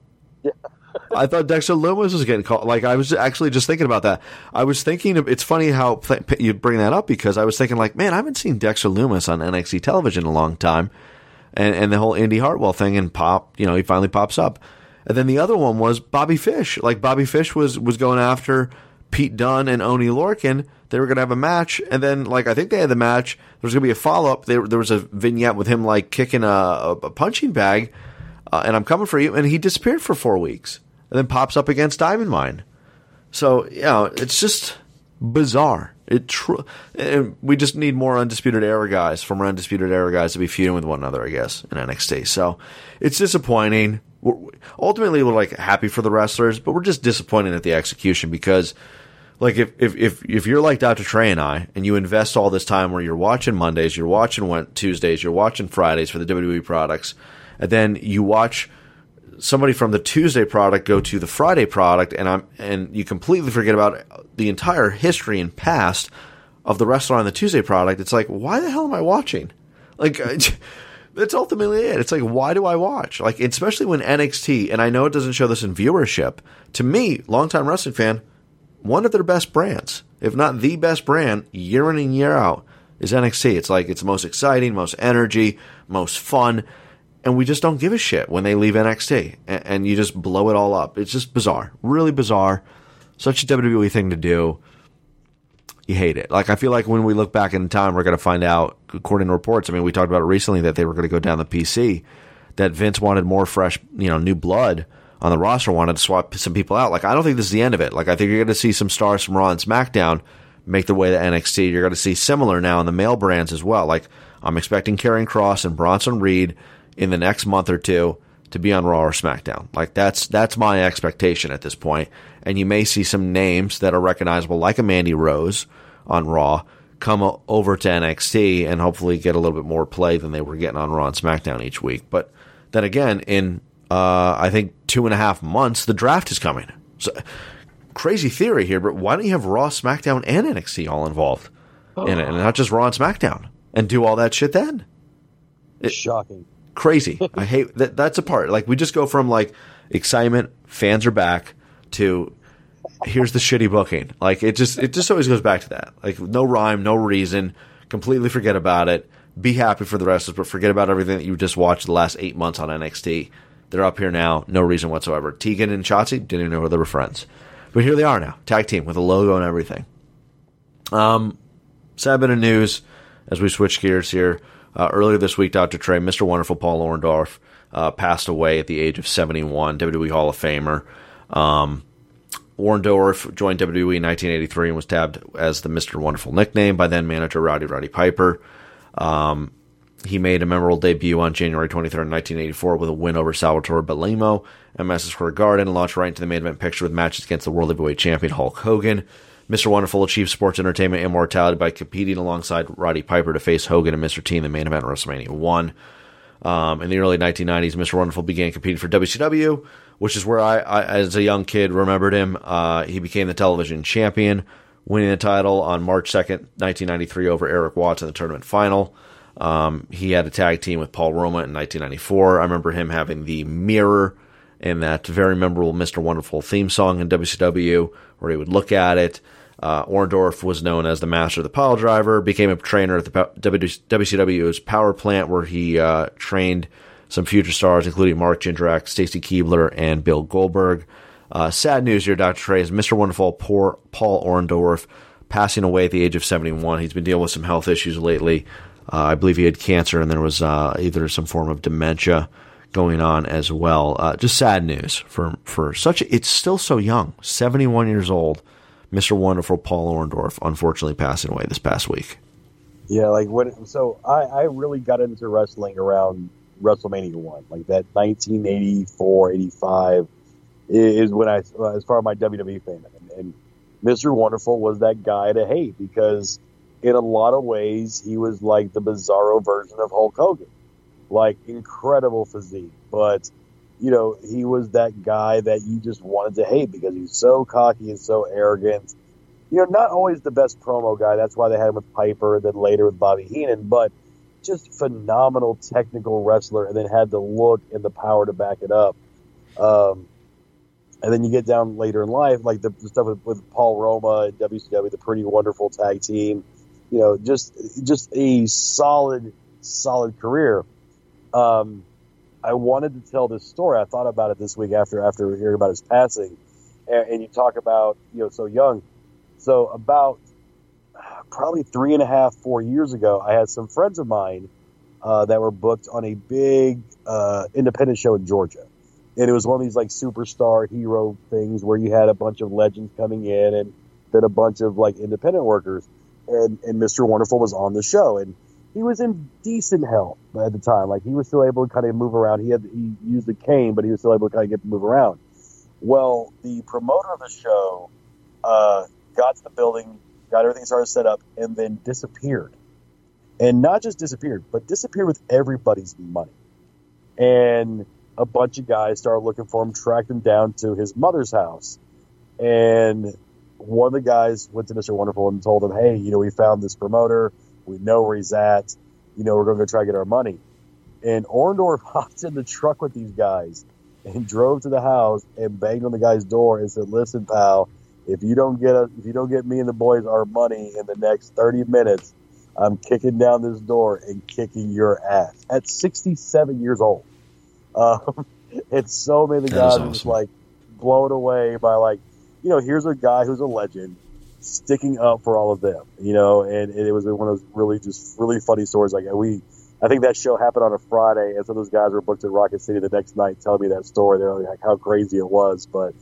[1.15, 2.65] I thought Dexter Lumis was getting called.
[2.65, 4.21] Like I was actually just thinking about that.
[4.53, 7.77] I was thinking it's funny how th- you bring that up because I was thinking
[7.77, 10.91] like, man, I haven't seen Dexter Lumis on NXT television in a long time,
[11.53, 14.59] and and the whole Indi Hartwell thing and pop, you know, he finally pops up.
[15.07, 16.79] And then the other one was Bobby Fish.
[16.81, 18.69] Like Bobby Fish was was going after
[19.11, 20.65] Pete Dunne and Oni Lorcan.
[20.89, 22.95] They were going to have a match, and then like I think they had the
[22.95, 23.37] match.
[23.37, 24.45] There was going to be a follow up.
[24.45, 27.91] There, there was a vignette with him like kicking a, a, a punching bag,
[28.51, 29.35] uh, and I'm coming for you.
[29.35, 30.79] And he disappeared for four weeks,
[31.15, 32.65] and then pops up against Diamond Mine.
[33.31, 34.77] So you know, it's just
[35.21, 35.93] bizarre.
[36.07, 36.63] It tr-
[37.41, 40.83] we just need more undisputed era guys, former undisputed era guys, to be feuding with
[40.83, 41.25] one another.
[41.25, 42.27] I guess in NXT.
[42.27, 42.57] So
[42.99, 44.01] it's disappointing.
[44.19, 44.35] We're,
[44.77, 48.73] ultimately, we're like happy for the wrestlers, but we're just disappointed at the execution because,
[49.39, 51.05] like, if if if, if you're like Dr.
[51.05, 54.67] Trey and I, and you invest all this time where you're watching Mondays, you're watching
[54.75, 57.15] Tuesdays, you're watching Fridays for the WWE products,
[57.57, 58.69] and then you watch
[59.39, 63.51] somebody from the Tuesday product go to the Friday product, and I'm and you completely
[63.51, 64.05] forget about
[64.37, 66.09] the entire history and past
[66.63, 68.01] of the wrestler on the Tuesday product.
[68.01, 69.51] It's like, why the hell am I watching?
[69.97, 70.17] Like,
[71.13, 71.99] that's ultimately it.
[71.99, 73.19] It's like, why do I watch?
[73.19, 76.39] Like, especially when NXT, and I know it doesn't show this in viewership.
[76.73, 78.21] To me, longtime wrestling fan,
[78.81, 82.65] one of their best brands, if not the best brand, year in and year out,
[82.99, 83.55] is NXT.
[83.55, 85.57] It's like it's most exciting, most energy,
[85.87, 86.63] most fun
[87.25, 90.19] and we just don't give a shit when they leave NXT, and, and, you just
[90.19, 90.97] blow it all up.
[90.99, 92.63] It's just bizarre, really bizarre.
[93.17, 94.59] Such a WWE thing to do.
[95.87, 96.29] You hate it.
[96.29, 98.77] Like I feel like when we look back in time, we're going to find out,
[98.93, 99.69] according to reports.
[99.69, 101.45] I mean, we talked about it recently that they were going to go down the
[101.45, 102.03] PC,
[102.57, 104.85] that Vince wanted more fresh, you know, new blood
[105.21, 106.91] on the roster, wanted to swap some people out.
[106.91, 107.93] Like I don't think this is the end of it.
[107.93, 110.21] Like I think you're going to see some stars from Raw and SmackDown
[110.65, 111.71] make their way to NXT.
[111.71, 113.85] You're going to see similar now in the male brands as well.
[113.85, 114.03] Like
[114.43, 116.55] I'm expecting Karrion Cross and Bronson Reed
[116.97, 118.17] in the next month or two
[118.51, 119.67] to be on Raw or SmackDown.
[119.75, 122.09] Like that's that's my expectation at this point.
[122.43, 125.67] And you may see some names that are recognizable, like a Mandy Rose
[126.07, 126.63] on Raw,
[126.99, 130.55] come over to NXT and hopefully get a little bit more play than they were
[130.55, 132.03] getting on Raw and SmackDown each week.
[132.09, 132.31] But
[132.71, 136.71] then again, in uh, I think two and a half months, the draft is coming.
[136.97, 137.11] So
[137.93, 141.49] crazy theory here, but why don't you have Raw, SmackDown, and NXT all involved
[141.97, 144.85] in it, and not just Raw and SmackDown, and do all that shit then?
[145.87, 146.45] Shocking.
[146.75, 147.19] Crazy.
[147.33, 147.97] I hate that.
[147.97, 148.49] That's a part.
[148.49, 149.53] Like we just go from like
[149.89, 151.53] excitement, fans are back,
[151.91, 152.35] to
[153.05, 154.11] here's the shitty booking.
[154.21, 155.93] Like it just it just always goes back to that.
[156.03, 157.55] Like no rhyme, no reason.
[157.89, 159.09] Completely forget about it.
[159.39, 162.17] Be happy for the wrestlers, but forget about everything that you just watched the last
[162.19, 163.29] eight months on NXT.
[163.69, 165.31] They're up here now, no reason whatsoever.
[165.31, 167.25] Tegan and Shotzi didn't even know they were friends,
[167.73, 169.85] but here they are now, tag team with a logo and everything.
[170.91, 171.37] Um,
[171.97, 172.81] sad bit of news
[173.27, 174.39] as we switch gears here.
[174.75, 175.77] Uh, earlier this week, Dr.
[175.77, 176.23] Trey, Mr.
[176.23, 177.39] Wonderful Paul Orndorff,
[177.71, 180.85] uh, passed away at the age of 71, WWE Hall of Famer.
[181.29, 181.83] Um,
[182.57, 185.95] Orndorff joined WWE in 1983 and was tabbed as the Mr.
[185.95, 188.41] Wonderful nickname by then manager Rowdy Roddy Piper.
[188.97, 189.51] Um,
[190.05, 194.45] he made a memorable debut on January 23rd, 1984, with a win over Salvatore Bellomo
[194.77, 197.45] at Madison Square Garden and launched right into the main event picture with matches against
[197.45, 199.05] the World Heavyweight Champion Hulk Hogan.
[199.49, 199.67] Mr.
[199.67, 204.23] Wonderful achieved sports entertainment immortality by competing alongside Roddy Piper to face Hogan and Mr.
[204.23, 205.73] T in the main event of WrestleMania 1.
[206.41, 207.93] Um, in the early 1990s, Mr.
[207.93, 209.65] Wonderful began competing for WCW,
[209.99, 212.37] which is where I, I as a young kid, remembered him.
[212.41, 214.43] Uh, he became the television champion,
[214.85, 218.95] winning the title on March 2nd, 1993, over Erik Watts in the tournament final.
[219.37, 222.39] Um, he had a tag team with Paul Roma in 1994.
[222.39, 224.15] I remember him having the mirror
[224.59, 225.97] and that very memorable Mr.
[225.97, 229.21] Wonderful theme song in WCW, where he would look at it.
[229.61, 233.05] Uh, Orndorff was known as the master of the pile driver, became a trainer at
[233.05, 236.67] the WCW's power plant, where he uh, trained
[237.09, 240.85] some future stars, including Mark Jindrak, Stacy Keibler, and Bill Goldberg.
[241.31, 242.39] Uh, sad news here, Dr.
[242.39, 242.93] Trey, is Mr.
[242.93, 244.87] Wonderful poor Paul Orndorff
[245.29, 246.79] passing away at the age of 71.
[246.79, 248.45] He's been dealing with some health issues lately.
[248.91, 252.29] Uh, I believe he had cancer, and there was uh, either some form of dementia
[252.71, 253.95] going on as well.
[253.97, 256.01] Uh, just sad news for for such.
[256.03, 258.43] It's still so young, 71 years old.
[258.91, 259.17] Mr.
[259.17, 262.17] Wonderful Paul Orndorff, unfortunately passing away this past week.
[262.87, 266.29] Yeah, like when so I, I really got into wrestling around
[266.61, 270.07] WrestleMania one, like that 1984, 85
[270.67, 271.51] is when I as
[271.83, 273.33] far as my WWE fandom, and, and
[273.83, 274.13] Mr.
[274.13, 276.39] Wonderful was that guy to hate because
[276.81, 280.47] in a lot of ways he was like the bizarro version of Hulk Hogan,
[281.09, 283.29] like incredible physique, but
[283.79, 287.45] you know, he was that guy that you just wanted to hate because he's so
[287.45, 288.93] cocky and so arrogant.
[289.51, 291.15] You know, not always the best promo guy.
[291.15, 293.91] That's why they had him with Piper, then later with Bobby Heenan, but
[294.43, 298.71] just phenomenal technical wrestler, and then had the look and the power to back it
[298.71, 298.95] up.
[299.57, 300.07] Um,
[301.03, 303.79] and then you get down later in life, like the, the stuff with, with Paul
[303.79, 306.43] Roma and WCW, the pretty wonderful tag team.
[306.91, 307.53] You know, just
[307.83, 310.63] just a solid, solid career.
[311.33, 311.83] Um,
[312.45, 313.79] I wanted to tell this story.
[313.81, 316.37] I thought about it this week after after hearing about his passing,
[316.87, 318.83] and, and you talk about you know so young.
[319.39, 320.19] So about
[321.31, 324.49] probably three and a half, four years ago, I had some friends of mine
[325.01, 328.67] uh, that were booked on a big uh, independent show in Georgia,
[329.17, 332.41] and it was one of these like superstar hero things where you had a bunch
[332.41, 333.73] of legends coming in and
[334.11, 335.83] then a bunch of like independent workers,
[336.27, 337.07] and and Mr.
[337.07, 338.35] Wonderful was on the show and
[338.75, 340.89] he was in decent health at the time.
[340.89, 342.41] Like he was still able to kind of move around.
[342.41, 344.61] He had he used a cane, but he was still able to kind of get
[344.61, 345.17] to move around.
[345.79, 347.89] Well, the promoter of the show
[348.43, 349.99] uh, got to the building,
[350.29, 352.53] got everything started set up, and then disappeared.
[353.39, 356.31] And not just disappeared, but disappeared with everybody's money.
[357.17, 357.85] And
[358.17, 361.79] a bunch of guys started looking for him, tracked him down to his mother's house,
[362.39, 363.13] and
[363.57, 364.93] one of the guys went to Mr.
[364.93, 367.31] Wonderful and told him, "Hey, you know, we found this promoter."
[367.65, 368.75] We know where he's at.
[369.17, 370.37] You know, we're going to go try to get our money.
[371.03, 373.65] And Orndorff hopped in the truck with these guys
[374.03, 377.69] and drove to the house and banged on the guy's door and said, "Listen, pal,
[378.07, 380.71] if you don't get us, if you don't get me and the boys our money
[380.77, 382.13] in the next 30 minutes,
[382.55, 387.03] I'm kicking down this door and kicking your ass." At 67 years old,
[387.75, 388.25] um,
[388.71, 390.29] and so many of the That guys were just like
[390.77, 391.99] blown away by like,
[392.43, 393.97] you know, here's a guy who's a legend
[394.45, 397.45] sticking up for all of them, you know, and, and it was one of those
[397.53, 398.93] really just really funny stories.
[398.93, 399.41] Like we,
[399.81, 402.31] I think that show happened on a Friday, and of those guys were booked in
[402.31, 404.19] Rocket City the next night, telling me that story.
[404.19, 405.95] They're like how crazy it was, but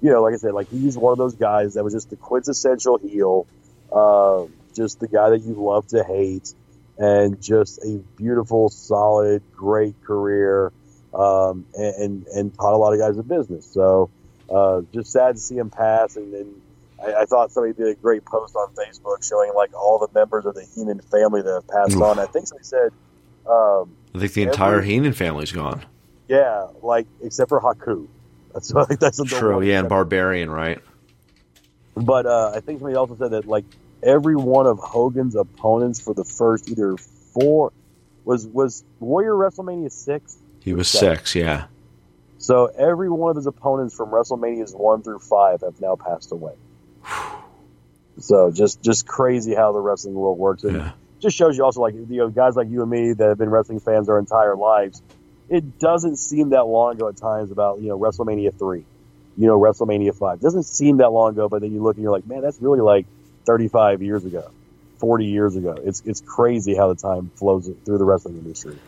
[0.00, 2.16] you know, like I said, like he's one of those guys that was just the
[2.16, 3.46] quintessential heel,
[3.92, 6.54] uh, just the guy that you love to hate,
[6.96, 10.72] and just a beautiful, solid, great career,
[11.12, 13.66] um, and, and and taught a lot of guys the business.
[13.66, 14.10] So
[14.50, 16.32] uh, just sad to see him pass, and.
[16.32, 16.62] and
[17.02, 20.46] I, I thought somebody did a great post on Facebook showing like all the members
[20.46, 22.18] of the Heenan family that have passed on.
[22.18, 22.92] I think somebody said,
[23.46, 25.84] um, I think the entire Every- Heenan family's gone.
[26.28, 28.08] yeah, like except for Haku.
[28.52, 30.78] That's think that's True, yeah, and Barbarian, right?
[31.94, 33.64] But uh, I think somebody also said that like
[34.02, 37.72] every one of Hogan's opponents for the first either four
[38.24, 40.36] was was Warrior WrestleMania six.
[40.60, 41.16] He was Seven.
[41.16, 41.64] six, yeah.
[42.38, 46.54] So every one of his opponents from WrestleManias one through five have now passed away.
[48.18, 50.92] So just just crazy how the wrestling world works, and Yeah.
[51.20, 53.50] just shows you also like you know guys like you and me that have been
[53.50, 55.02] wrestling fans our entire lives.
[55.48, 58.84] It doesn't seem that long ago at times about you know WrestleMania three,
[59.36, 60.38] you know WrestleMania five.
[60.38, 62.60] It doesn't seem that long ago, but then you look and you're like, man, that's
[62.60, 63.06] really like
[63.46, 64.50] 35 years ago,
[64.98, 65.76] 40 years ago.
[65.82, 68.78] It's it's crazy how the time flows through the wrestling industry.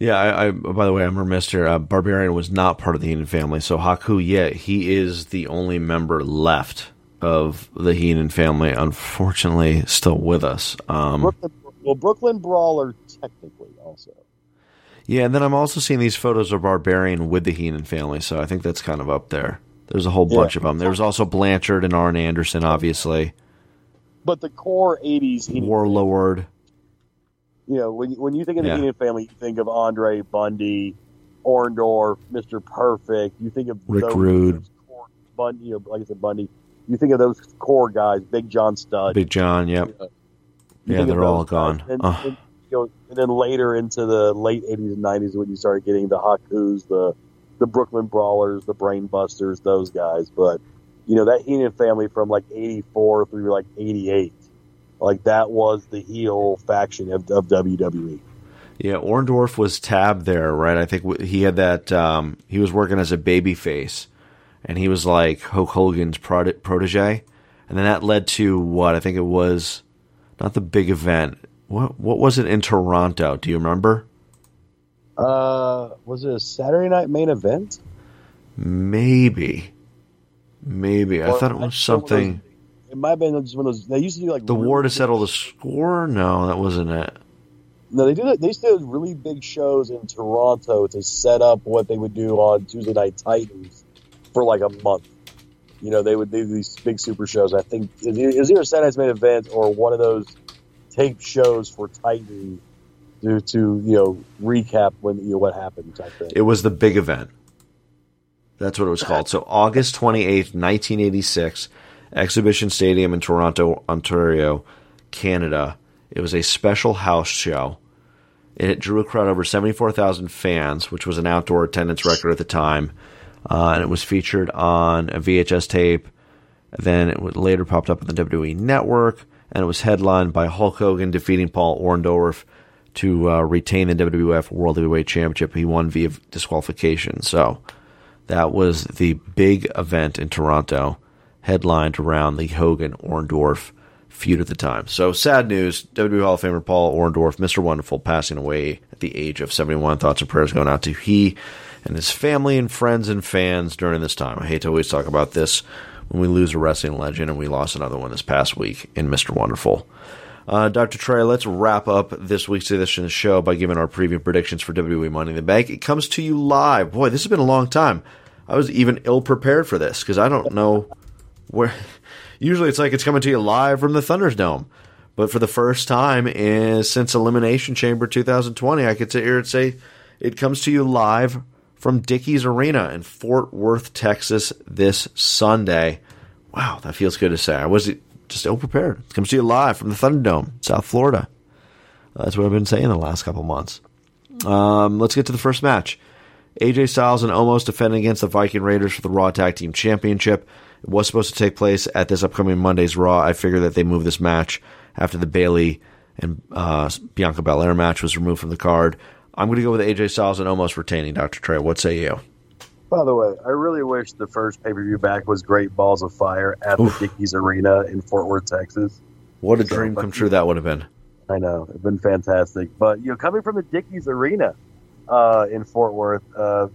[0.00, 1.66] Yeah, I, I by the way, I'm remiss here.
[1.66, 5.46] Uh, Barbarian was not part of the Heenan family, so Haku, yeah, he is the
[5.48, 6.90] only member left
[7.20, 8.70] of the Heenan family.
[8.70, 10.76] Unfortunately, still with us.
[10.88, 11.52] Um, Brooklyn,
[11.82, 14.12] well, Brooklyn Brawler technically also.
[15.06, 18.40] yeah, and then I'm also seeing these photos of Barbarian with the Heenan family, so
[18.40, 19.60] I think that's kind of up there.
[19.88, 20.36] There's a whole Yeah.
[20.40, 20.78] bunch of them.
[20.78, 23.32] There was also Blanchard and Arn Anderson, obviously.
[24.24, 26.46] But the core 80s Heenan Warlord.
[27.66, 28.76] you know, when when you think of the Yeah.
[28.76, 30.94] Heenan family, you think of Andre Bundy,
[31.44, 32.62] Orndorff, Mr.
[32.64, 33.34] Perfect.
[33.40, 34.62] You think of Rick Rude.
[34.86, 35.06] core
[35.36, 36.48] Bundy, you know, like I said, Bundy.
[36.88, 39.14] You think of those core guys, Big John Studd.
[39.14, 39.88] Big John, yep.
[40.86, 41.82] You Yeah, they're all gone.
[41.88, 42.18] And, Oh.
[42.24, 42.36] and,
[42.70, 46.08] you know, and then later into the late '80s and '90s, when you started getting
[46.08, 47.14] the Hakus, the
[47.58, 50.30] the Brooklyn Brawlers, the Brainbusters, those guys.
[50.30, 50.60] But
[51.06, 54.32] you know that Heenan family from like '84 through like '88,
[55.00, 58.20] like that was the heel faction of, of WWE.
[58.78, 60.76] Yeah, Orndorff was tabbed there, right?
[60.76, 61.90] I think he had that.
[61.92, 64.06] Um, he was working as a baby face,
[64.64, 67.24] and he was like Hulk Hogan's protege,
[67.68, 69.82] and then that led to what I think it was
[70.40, 71.38] not the big event.
[71.68, 73.36] What what was it in Toronto?
[73.36, 74.06] Do you remember?
[75.16, 77.80] Uh, was it a Saturday night main event?
[78.56, 79.72] Maybe,
[80.62, 82.40] maybe I thought it was be one of those- something.
[82.90, 83.86] It might have been just one of those.
[83.86, 86.06] They used to do like The really war to settle the score?
[86.06, 87.16] No, that wasn't it.
[87.90, 88.40] No, they did.
[88.40, 92.14] They used to do really big shows in Toronto to set up what they would
[92.14, 93.84] do on Tuesday Night Titans
[94.38, 95.08] for like a month.
[95.80, 97.54] You know, they would do these big super shows.
[97.54, 100.26] I think it was either- either main event or one of those
[100.90, 102.60] tape shows for Titan
[103.22, 105.98] to to you know recap when you know what happened.
[106.34, 107.30] It was the big event.
[108.58, 109.28] That's what it was called.
[109.28, 111.68] So August 28th, 1986,
[112.12, 114.64] Exhibition Stadium in Toronto, Ontario,
[115.10, 115.76] Canada.
[116.10, 117.78] It was a special house show.
[118.56, 122.44] It drew a crowd over 74,000 fans, which was an outdoor attendance record at the
[122.44, 122.90] time.
[123.48, 126.08] Uh, and it was featured on a VHS tape.
[126.78, 130.76] Then it later popped up on the WWE Network, and it was headlined by Hulk
[130.76, 132.44] Hogan defeating Paul Orndorff
[132.94, 135.54] to uh, retain the WWF World Heavyweight Championship.
[135.54, 137.22] He won via disqualification.
[137.22, 137.62] So
[138.26, 140.98] that was the big event in Toronto,
[141.42, 143.72] headlined around the Hogan Orndorff
[144.08, 144.86] feud at the time.
[144.86, 147.58] So sad news: WWE Hall of Famer Paul Orndorff, Mr.
[147.58, 149.98] Wonderful, passing away at the age of 71.
[149.98, 151.36] Thoughts and prayers going out to he
[151.88, 154.38] and his family and friends and fans during this time.
[154.40, 155.60] I hate to always talk about this
[156.08, 159.08] when we lose a wrestling legend, and we lost another one this past week in
[159.08, 159.30] Mr.
[159.30, 159.86] Wonderful.
[160.46, 160.96] Uh, Dr.
[160.96, 164.62] Trey, let's wrap up this week's edition of the show by giving our preview predictions
[164.62, 165.68] for WWE Money in the Bank.
[165.68, 166.92] It comes to you live.
[166.92, 168.02] Boy, this has been a long time.
[168.46, 170.88] I was even ill prepared for this because I don't know
[171.48, 171.74] where.
[172.38, 174.66] Usually it's like it's coming to you live from the Thunderdome.
[175.16, 179.46] But for the first time in, since Elimination Chamber 2020, I could sit here and
[179.46, 179.74] say
[180.20, 181.42] it comes to you live
[181.78, 186.00] from Dickies Arena in Fort Worth, Texas this Sunday.
[186.52, 187.54] Wow, that feels good to say.
[187.54, 187.90] I was
[188.28, 189.02] just ill prepared.
[189.14, 191.28] Come see you live from the Thunderdome, South Florida.
[192.14, 193.80] That's what I've been saying the last couple months.
[194.44, 195.98] Um, let's get to the first match.
[196.60, 200.48] AJ Styles and Omos defending against the Viking Raiders for the Raw Tag Team Championship.
[200.82, 203.20] It was supposed to take place at this upcoming Monday's Raw.
[203.20, 204.60] I figured that they moved this match
[204.96, 205.80] after the Bayley
[206.18, 208.96] and uh, Bianca Belair match was removed from the card.
[209.38, 211.14] I'm going to go with AJ Styles and Omos retaining.
[211.14, 211.40] Dr.
[211.40, 212.18] Trey, what say you?
[212.90, 216.02] By the way, I really wish the first pay per view back was Great Balls
[216.02, 216.98] of Fire at Oof.
[216.98, 219.00] the Dickies Arena in Fort Worth, Texas.
[219.40, 220.84] What a So, dream come true that would have been.
[221.28, 224.54] I know it's been fantastic, but you know, coming from the Dickies Arena
[225.06, 226.66] uh, in Fort Worth, uh,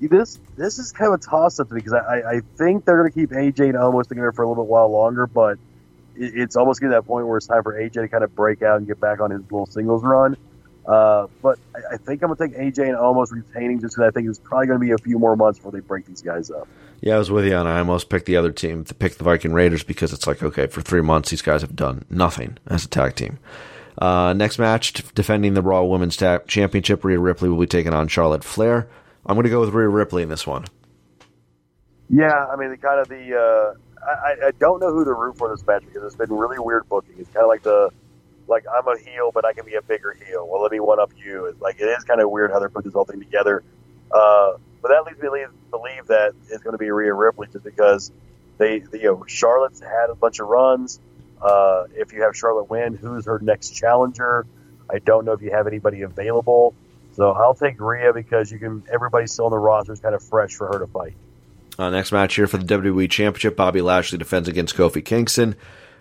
[0.00, 2.86] this this is kind of a toss up to me because I, I- I think
[2.86, 5.58] they're going to keep AJ and Omos together for a little bit while longer, but
[6.14, 8.62] it's almost getting to that point where it's time for AJ to kind of break
[8.62, 10.36] out and get back on his little singles run.
[10.88, 14.08] Uh, but I, I think I'm going to take AJ and Omos retaining just because
[14.08, 16.22] I think it's probably going to be a few more months before they break these
[16.22, 16.66] guys up.
[17.02, 17.66] Yeah, I was with you, on.
[17.66, 20.66] I almost picked the other team to pick the Viking Raiders because it's like, okay,
[20.66, 23.38] for three months, these guys have done nothing as a tag team.
[23.98, 28.08] Uh, next match, defending the Raw Women's Tag Championship, Rhea Ripley will be taking on
[28.08, 28.88] Charlotte Flair.
[29.26, 30.64] I'm going to go with Rhea Ripley in this one.
[32.08, 33.74] Yeah, I mean, the kind of the uh,
[34.08, 36.88] I, I don't know who to root for this match because it's been really weird
[36.88, 37.16] booking.
[37.18, 37.90] It's kind of like the
[38.48, 40.46] like I'm a heel, but I can be a bigger heel.
[40.48, 41.54] Well, let me one up you.
[41.60, 43.62] Like it is kind of weird how they're putting this whole thing together.
[44.10, 47.48] Uh, but that leads me to believe, believe that it's going to be Rhea Ripley
[47.52, 48.10] just because
[48.58, 51.00] they, they, you know, Charlotte's had a bunch of runs.
[51.40, 54.46] Uh, if you have Charlotte win, who's her next challenger?
[54.90, 56.74] I don't know if you have anybody available.
[57.14, 58.84] So I'll take Rhea because you can.
[58.92, 61.14] Everybody's still on the roster is kind of fresh for her to fight.
[61.78, 65.54] Uh, next match here for the WWE Championship, Bobby Lashley defends against Kofi Kingston.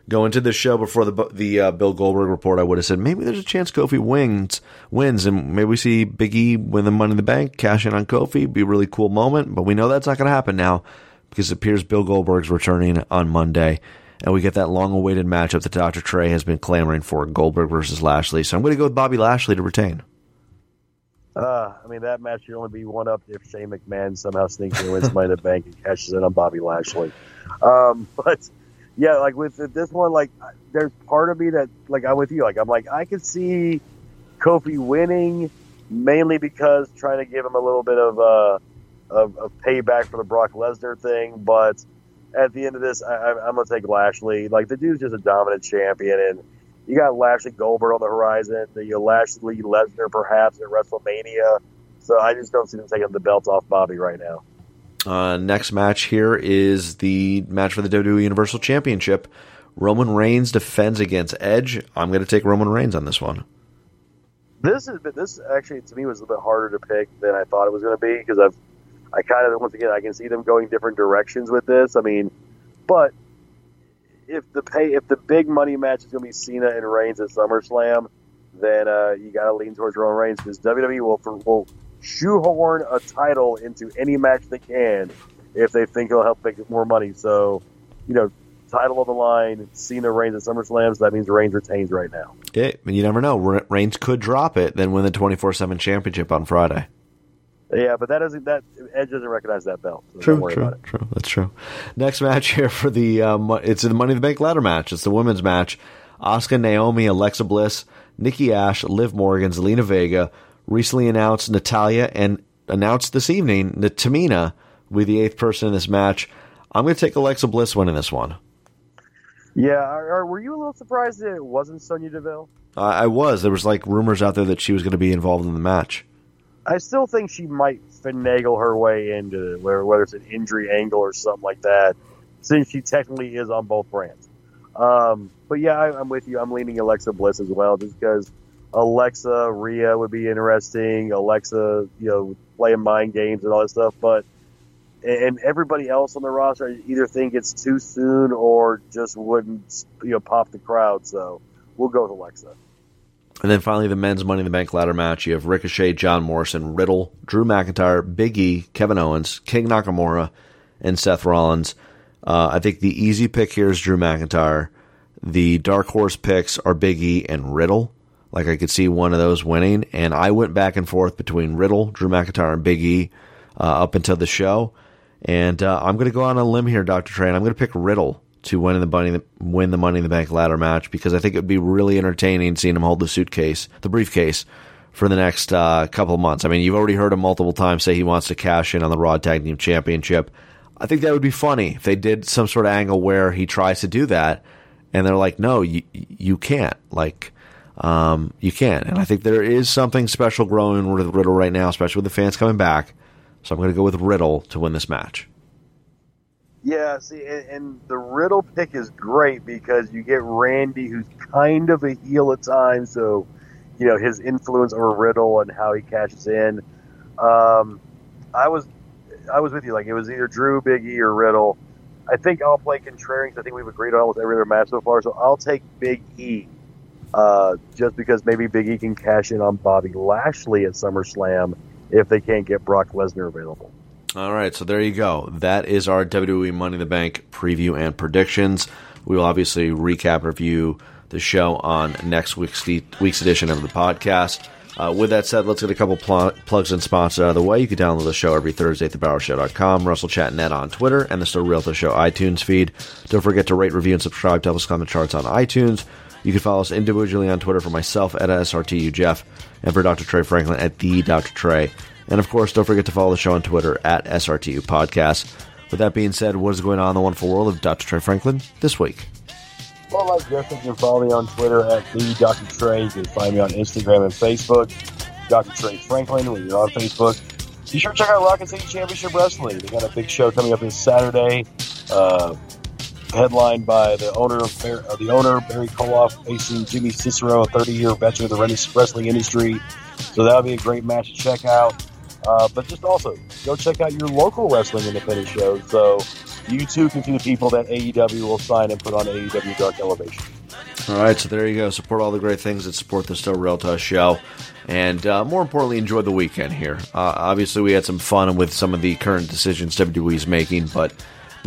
[0.10, 2.97] Going to the show before the the uh, Bill Goldberg report, I would have said
[2.97, 6.91] maybe there's a chance Kofi wins, wins, and maybe we see Big E win the
[6.91, 9.53] Money in the Bank, cash in on Kofi, be a really cool moment.
[9.53, 10.84] But we know that's not going to happen now
[11.30, 13.82] because it appears Bill Goldberg's returning on Monday,
[14.24, 15.99] and we get that long-awaited matchup that Dr.
[15.99, 18.43] Trey has been clamoring for: Goldberg versus Lashley.
[18.43, 20.03] So I'm going to go with Bobby Lashley to retain.
[21.38, 24.82] Uh, I mean, that match should only be one up if Shane McMahon somehow sneaks
[24.82, 27.12] in, wins Money in the Bank, and cashes in on Bobby Lashley.
[27.62, 28.49] Um, but
[28.98, 30.32] yeah, like with this one, like
[30.74, 32.43] there's part of me that, like I'm with you.
[32.43, 33.80] Like I'm like I could see
[34.39, 35.52] Kofi winning
[35.89, 38.60] mainly because trying to give him a little bit of uh
[39.10, 41.36] of, of payback for the Brock Lesnar thing.
[41.38, 41.84] But
[42.38, 44.48] at the end of this, I, I'm gonna take Lashley.
[44.48, 46.43] Like the dude's just a dominant champion, and
[46.88, 48.66] you got Lashley Goldberg on the horizon.
[48.76, 51.60] You Lashley Lesnar perhaps at WrestleMania.
[52.00, 54.41] So I just don't see them taking the belt off Bobby right now.
[55.06, 59.28] Uh, next match here is the match for the WWE Universal Championship.
[59.76, 61.84] Roman Reigns defends against Edge.
[61.95, 63.45] I'm going to take Roman Reigns on this one.
[64.62, 67.68] This is this actually to me was a bit harder to pick than I thought
[67.68, 68.56] it was going to be because I've
[69.14, 71.95] I kind of once again I can see them going different directions with this.
[71.95, 72.32] I mean,
[72.88, 73.14] but
[74.28, 77.20] if the pay if the big money match is going to be Cena and Reigns
[77.20, 78.10] at SummerSlam,
[78.60, 81.68] then uh, you got to lean towards Roman Reigns because WWE will will
[82.08, 85.12] shoehorn a title into any match they can
[85.53, 87.14] if they think it'll help make more money.
[87.14, 87.62] So,
[88.08, 88.32] you know,
[88.72, 90.95] title of the line, Cena Reigns at SummerSlam.
[90.95, 92.36] So that means Reigns retains right now.
[92.53, 93.38] Yeah, and you never know.
[93.38, 96.88] Re- Reigns could drop it, then win the 24 7 championship on Friday.
[97.74, 100.05] Yeah, but that doesn't that Edge doesn't recognize that belt.
[100.14, 101.05] So true, about true.
[101.12, 101.51] That's true.
[101.97, 104.93] Next match here for the um, it's the Money in the Bank ladder match.
[104.93, 105.78] It's the women's match.
[106.22, 107.84] Asuka, Naomi, Alexa Bliss,
[108.18, 110.32] Nikki Ash, Liv Morgan, Zelina Vega
[110.68, 114.53] recently announced Natalya and announced this evening that Tamina
[114.89, 116.30] will be the eighth person in this match.
[116.72, 118.36] I'm going to take Alexa Bliss winning this one.
[119.55, 122.49] Yeah, are, are- were you a little surprised that it wasn't Sonya Deville?
[122.76, 123.41] I I was.
[123.41, 125.59] There was like rumors out there that she was going to be involved in the
[125.59, 126.05] match.
[126.65, 130.99] I still think she might finagle her way into it, whether it's an injury angle
[130.99, 131.95] or something like that,
[132.41, 134.28] since she technically is on both brands.
[134.76, 136.39] Um, but yeah, I, I'm with you.
[136.39, 138.30] I'm leaning Alexa Bliss as well, just because
[138.78, 141.12] Alexa, Rhea would be interesting.
[141.12, 143.96] Alexa, you know, playing mind games and all that stuff.
[144.00, 144.24] But
[145.04, 149.86] and everybody else on the roster I either think it's too soon or just wouldn't
[150.04, 151.08] you know pop the crowd.
[151.08, 151.42] So
[151.76, 152.54] we'll go with Alexa.
[153.42, 155.26] And then finally, the men's Money in the Bank ladder match.
[155.26, 160.30] You have Ricochet, John Morrison, Riddle, Drew McIntyre, Big E, Kevin Owens, King Nakamura,
[160.82, 161.74] and Seth Rollins.
[162.24, 164.70] Uh, I think the easy pick here is Drew McIntyre.
[165.24, 167.92] The dark horse picks are Big E and Riddle.
[168.38, 169.86] Like I could see one of those winning.
[169.94, 173.10] And I went back and forth between Riddle, Drew McIntyre, and Big E
[173.60, 174.74] uh, up until the show.
[175.24, 177.24] And uh, I'm going to go on a limb here, Dr.
[177.24, 180.10] And I'm going to pick Riddle to win the money, win the Money in the
[180.10, 183.08] Bank ladder match because I think it would be really entertaining seeing him hold the
[183.08, 184.46] suitcase, the briefcase,
[184.92, 186.46] for the next uh, couple of months.
[186.46, 188.92] I mean, you've already heard him multiple times say he wants to cash in on
[188.92, 190.30] the Raw Tag Team Championship.
[190.78, 193.48] I think that would be funny if they did some sort of angle where he
[193.48, 194.46] tries to do that,
[194.94, 197.34] and they're like, "No, you you can't." Like,
[197.80, 198.86] um, you can't.
[198.86, 202.22] And I think there is something special growing with Riddle right now, especially with the
[202.22, 202.94] fans coming back.
[203.44, 205.30] So I'm going to go with Riddle to win this match.
[206.64, 211.70] Yeah, see, and, and the Riddle pick is great because you get Randy, who's kind
[211.70, 213.26] of a heel at times, so
[213.80, 216.60] you know his influence over Riddle and how he cashes in.
[217.20, 217.80] Um,
[218.34, 218.68] I was,
[219.34, 219.74] I was with you.
[219.74, 221.58] Like it was either Drew, Big E, or Riddle.
[222.12, 224.82] I think I'll play contrarian I think we've agreed on almost every other match so
[224.82, 225.02] far.
[225.02, 226.48] So I'll take Big E,
[227.14, 231.58] uh, just because maybe Big E can cash in on Bobby Lashley at SummerSlam
[231.91, 233.72] if they can't get Brock Lesnar available.
[234.16, 235.30] All right, so there you go.
[235.32, 238.68] That is our WWE Money in the Bank preview and predictions.
[239.05, 240.80] We will obviously recap review
[241.10, 244.47] the show on next week's week's edition of the podcast.
[244.78, 247.41] Uh, with that said, let's get a couple pl- plugs and sponsors out of the
[247.41, 247.60] way.
[247.60, 251.26] You can download the show every Thursday at thebarrowshow.com, Russell Chatnet on Twitter, and the
[251.26, 252.72] Still Real to Us Show iTunes feed.
[253.08, 255.84] Don't forget to rate, review, and subscribe to us the charts on iTunes.
[256.28, 259.24] You can follow us individually on Twitter for myself at SRTU Jeff
[259.64, 260.04] and for Dr.
[260.04, 261.34] Trey Franklin at the Dr.
[261.34, 261.72] Trey.
[262.10, 265.34] And of course, don't forget to follow the show on Twitter at SRTU Podcast.
[265.72, 267.88] With that being said, what is going on in the wonderful world of Dr.
[267.88, 269.08] Trey Franklin this week?
[269.90, 272.46] Well, like Jeff, you can follow me on Twitter at the Dr.
[272.58, 272.84] Trey.
[272.84, 274.70] You can find me on Instagram and Facebook,
[275.30, 275.52] Dr.
[275.52, 277.72] Trey Franklin, when you're on Facebook.
[277.72, 279.60] Be sure to check out Rocket City Championship Wrestling.
[279.60, 281.46] They got a big show coming up this Saturday,
[281.90, 282.36] uh,
[283.14, 287.95] headlined by the owner of uh, the owner Barry Koloff facing Jimmy Cicero, a 30-year
[287.95, 289.60] veteran of the wrestling industry.
[289.97, 291.84] So that'll be a great match to check out.
[292.28, 295.64] Uh, but just also go check out your local wrestling independent shows.
[295.70, 295.99] So
[296.49, 299.80] you too can see the people that AEW will sign and put on AEW Dark
[299.80, 300.24] Elevation.
[300.89, 301.70] All right, so there you go.
[301.70, 304.20] Support all the great things that support the Still Real to Us show.
[304.68, 306.80] And uh, more importantly, enjoy the weekend here.
[306.93, 310.68] Uh, obviously, we had some fun with some of the current decisions WWE is making,
[310.68, 310.93] but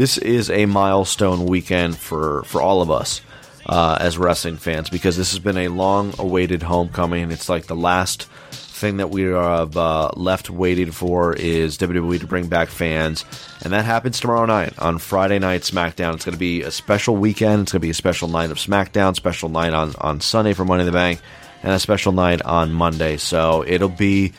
[0.00, 3.20] this is a milestone weekend for, for all of us
[3.66, 7.30] uh, as wrestling fans because this has been a long awaited homecoming.
[7.30, 12.26] It's like the last thing that we have uh, left waiting for is WWE to
[12.26, 13.26] bring back fans,
[13.62, 16.14] and that happens tomorrow night on Friday night SmackDown.
[16.14, 17.64] It's going to be a special weekend.
[17.64, 20.64] It's going to be a special night of SmackDown, special night on on Sunday for
[20.64, 21.20] Money in the Bank,
[21.62, 23.18] and a special night on Monday.
[23.18, 24.32] So it'll be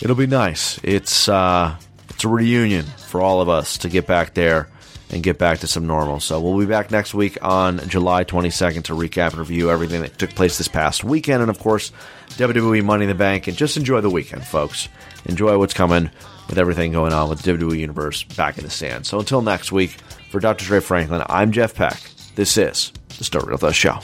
[0.00, 0.80] it'll be nice.
[0.82, 1.76] It's uh,
[2.10, 4.68] it's a reunion for all of us to get back there
[5.10, 6.20] and get back to some normal.
[6.20, 10.18] So we'll be back next week on July 22nd to recap and review everything that
[10.18, 11.92] took place this past weekend, and of course,
[12.30, 13.46] WWE Money in the Bank.
[13.46, 14.88] And just enjoy the weekend, folks.
[15.26, 16.10] Enjoy what's coming
[16.48, 19.06] with everything going on with WWE Universe back in the stand.
[19.06, 19.96] So until next week,
[20.30, 20.64] for Dr.
[20.64, 22.00] Trey Franklin, I'm Jeff Peck.
[22.34, 24.00] This is the Story of the Show.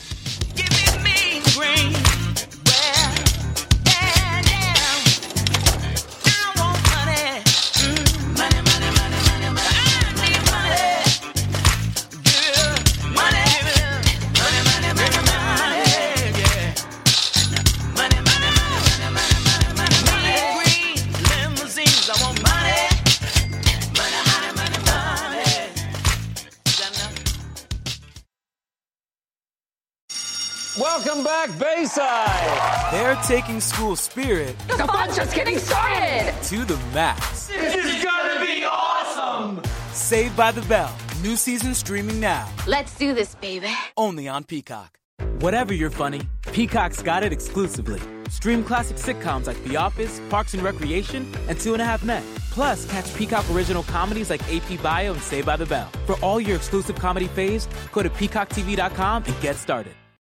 [31.15, 32.93] Welcome back, Bayside.
[32.93, 36.35] They're taking school spirit The fun's just getting started.
[36.43, 37.47] to the max.
[37.47, 39.63] This is gonna be awesome.
[39.93, 40.93] Saved by the Bell.
[41.23, 42.49] New season streaming now.
[42.67, 43.69] Let's do this, baby.
[43.97, 44.99] Only on Peacock.
[45.39, 48.01] Whatever you're funny, Peacock's got it exclusively.
[48.29, 52.25] Stream classic sitcoms like The Office, Parks and Recreation, and Two and a Half Men.
[52.51, 55.89] Plus, catch Peacock original comedies like AP Bio and Saved by the Bell.
[56.07, 59.95] For all your exclusive comedy faves, go to peacocktv.com and get started.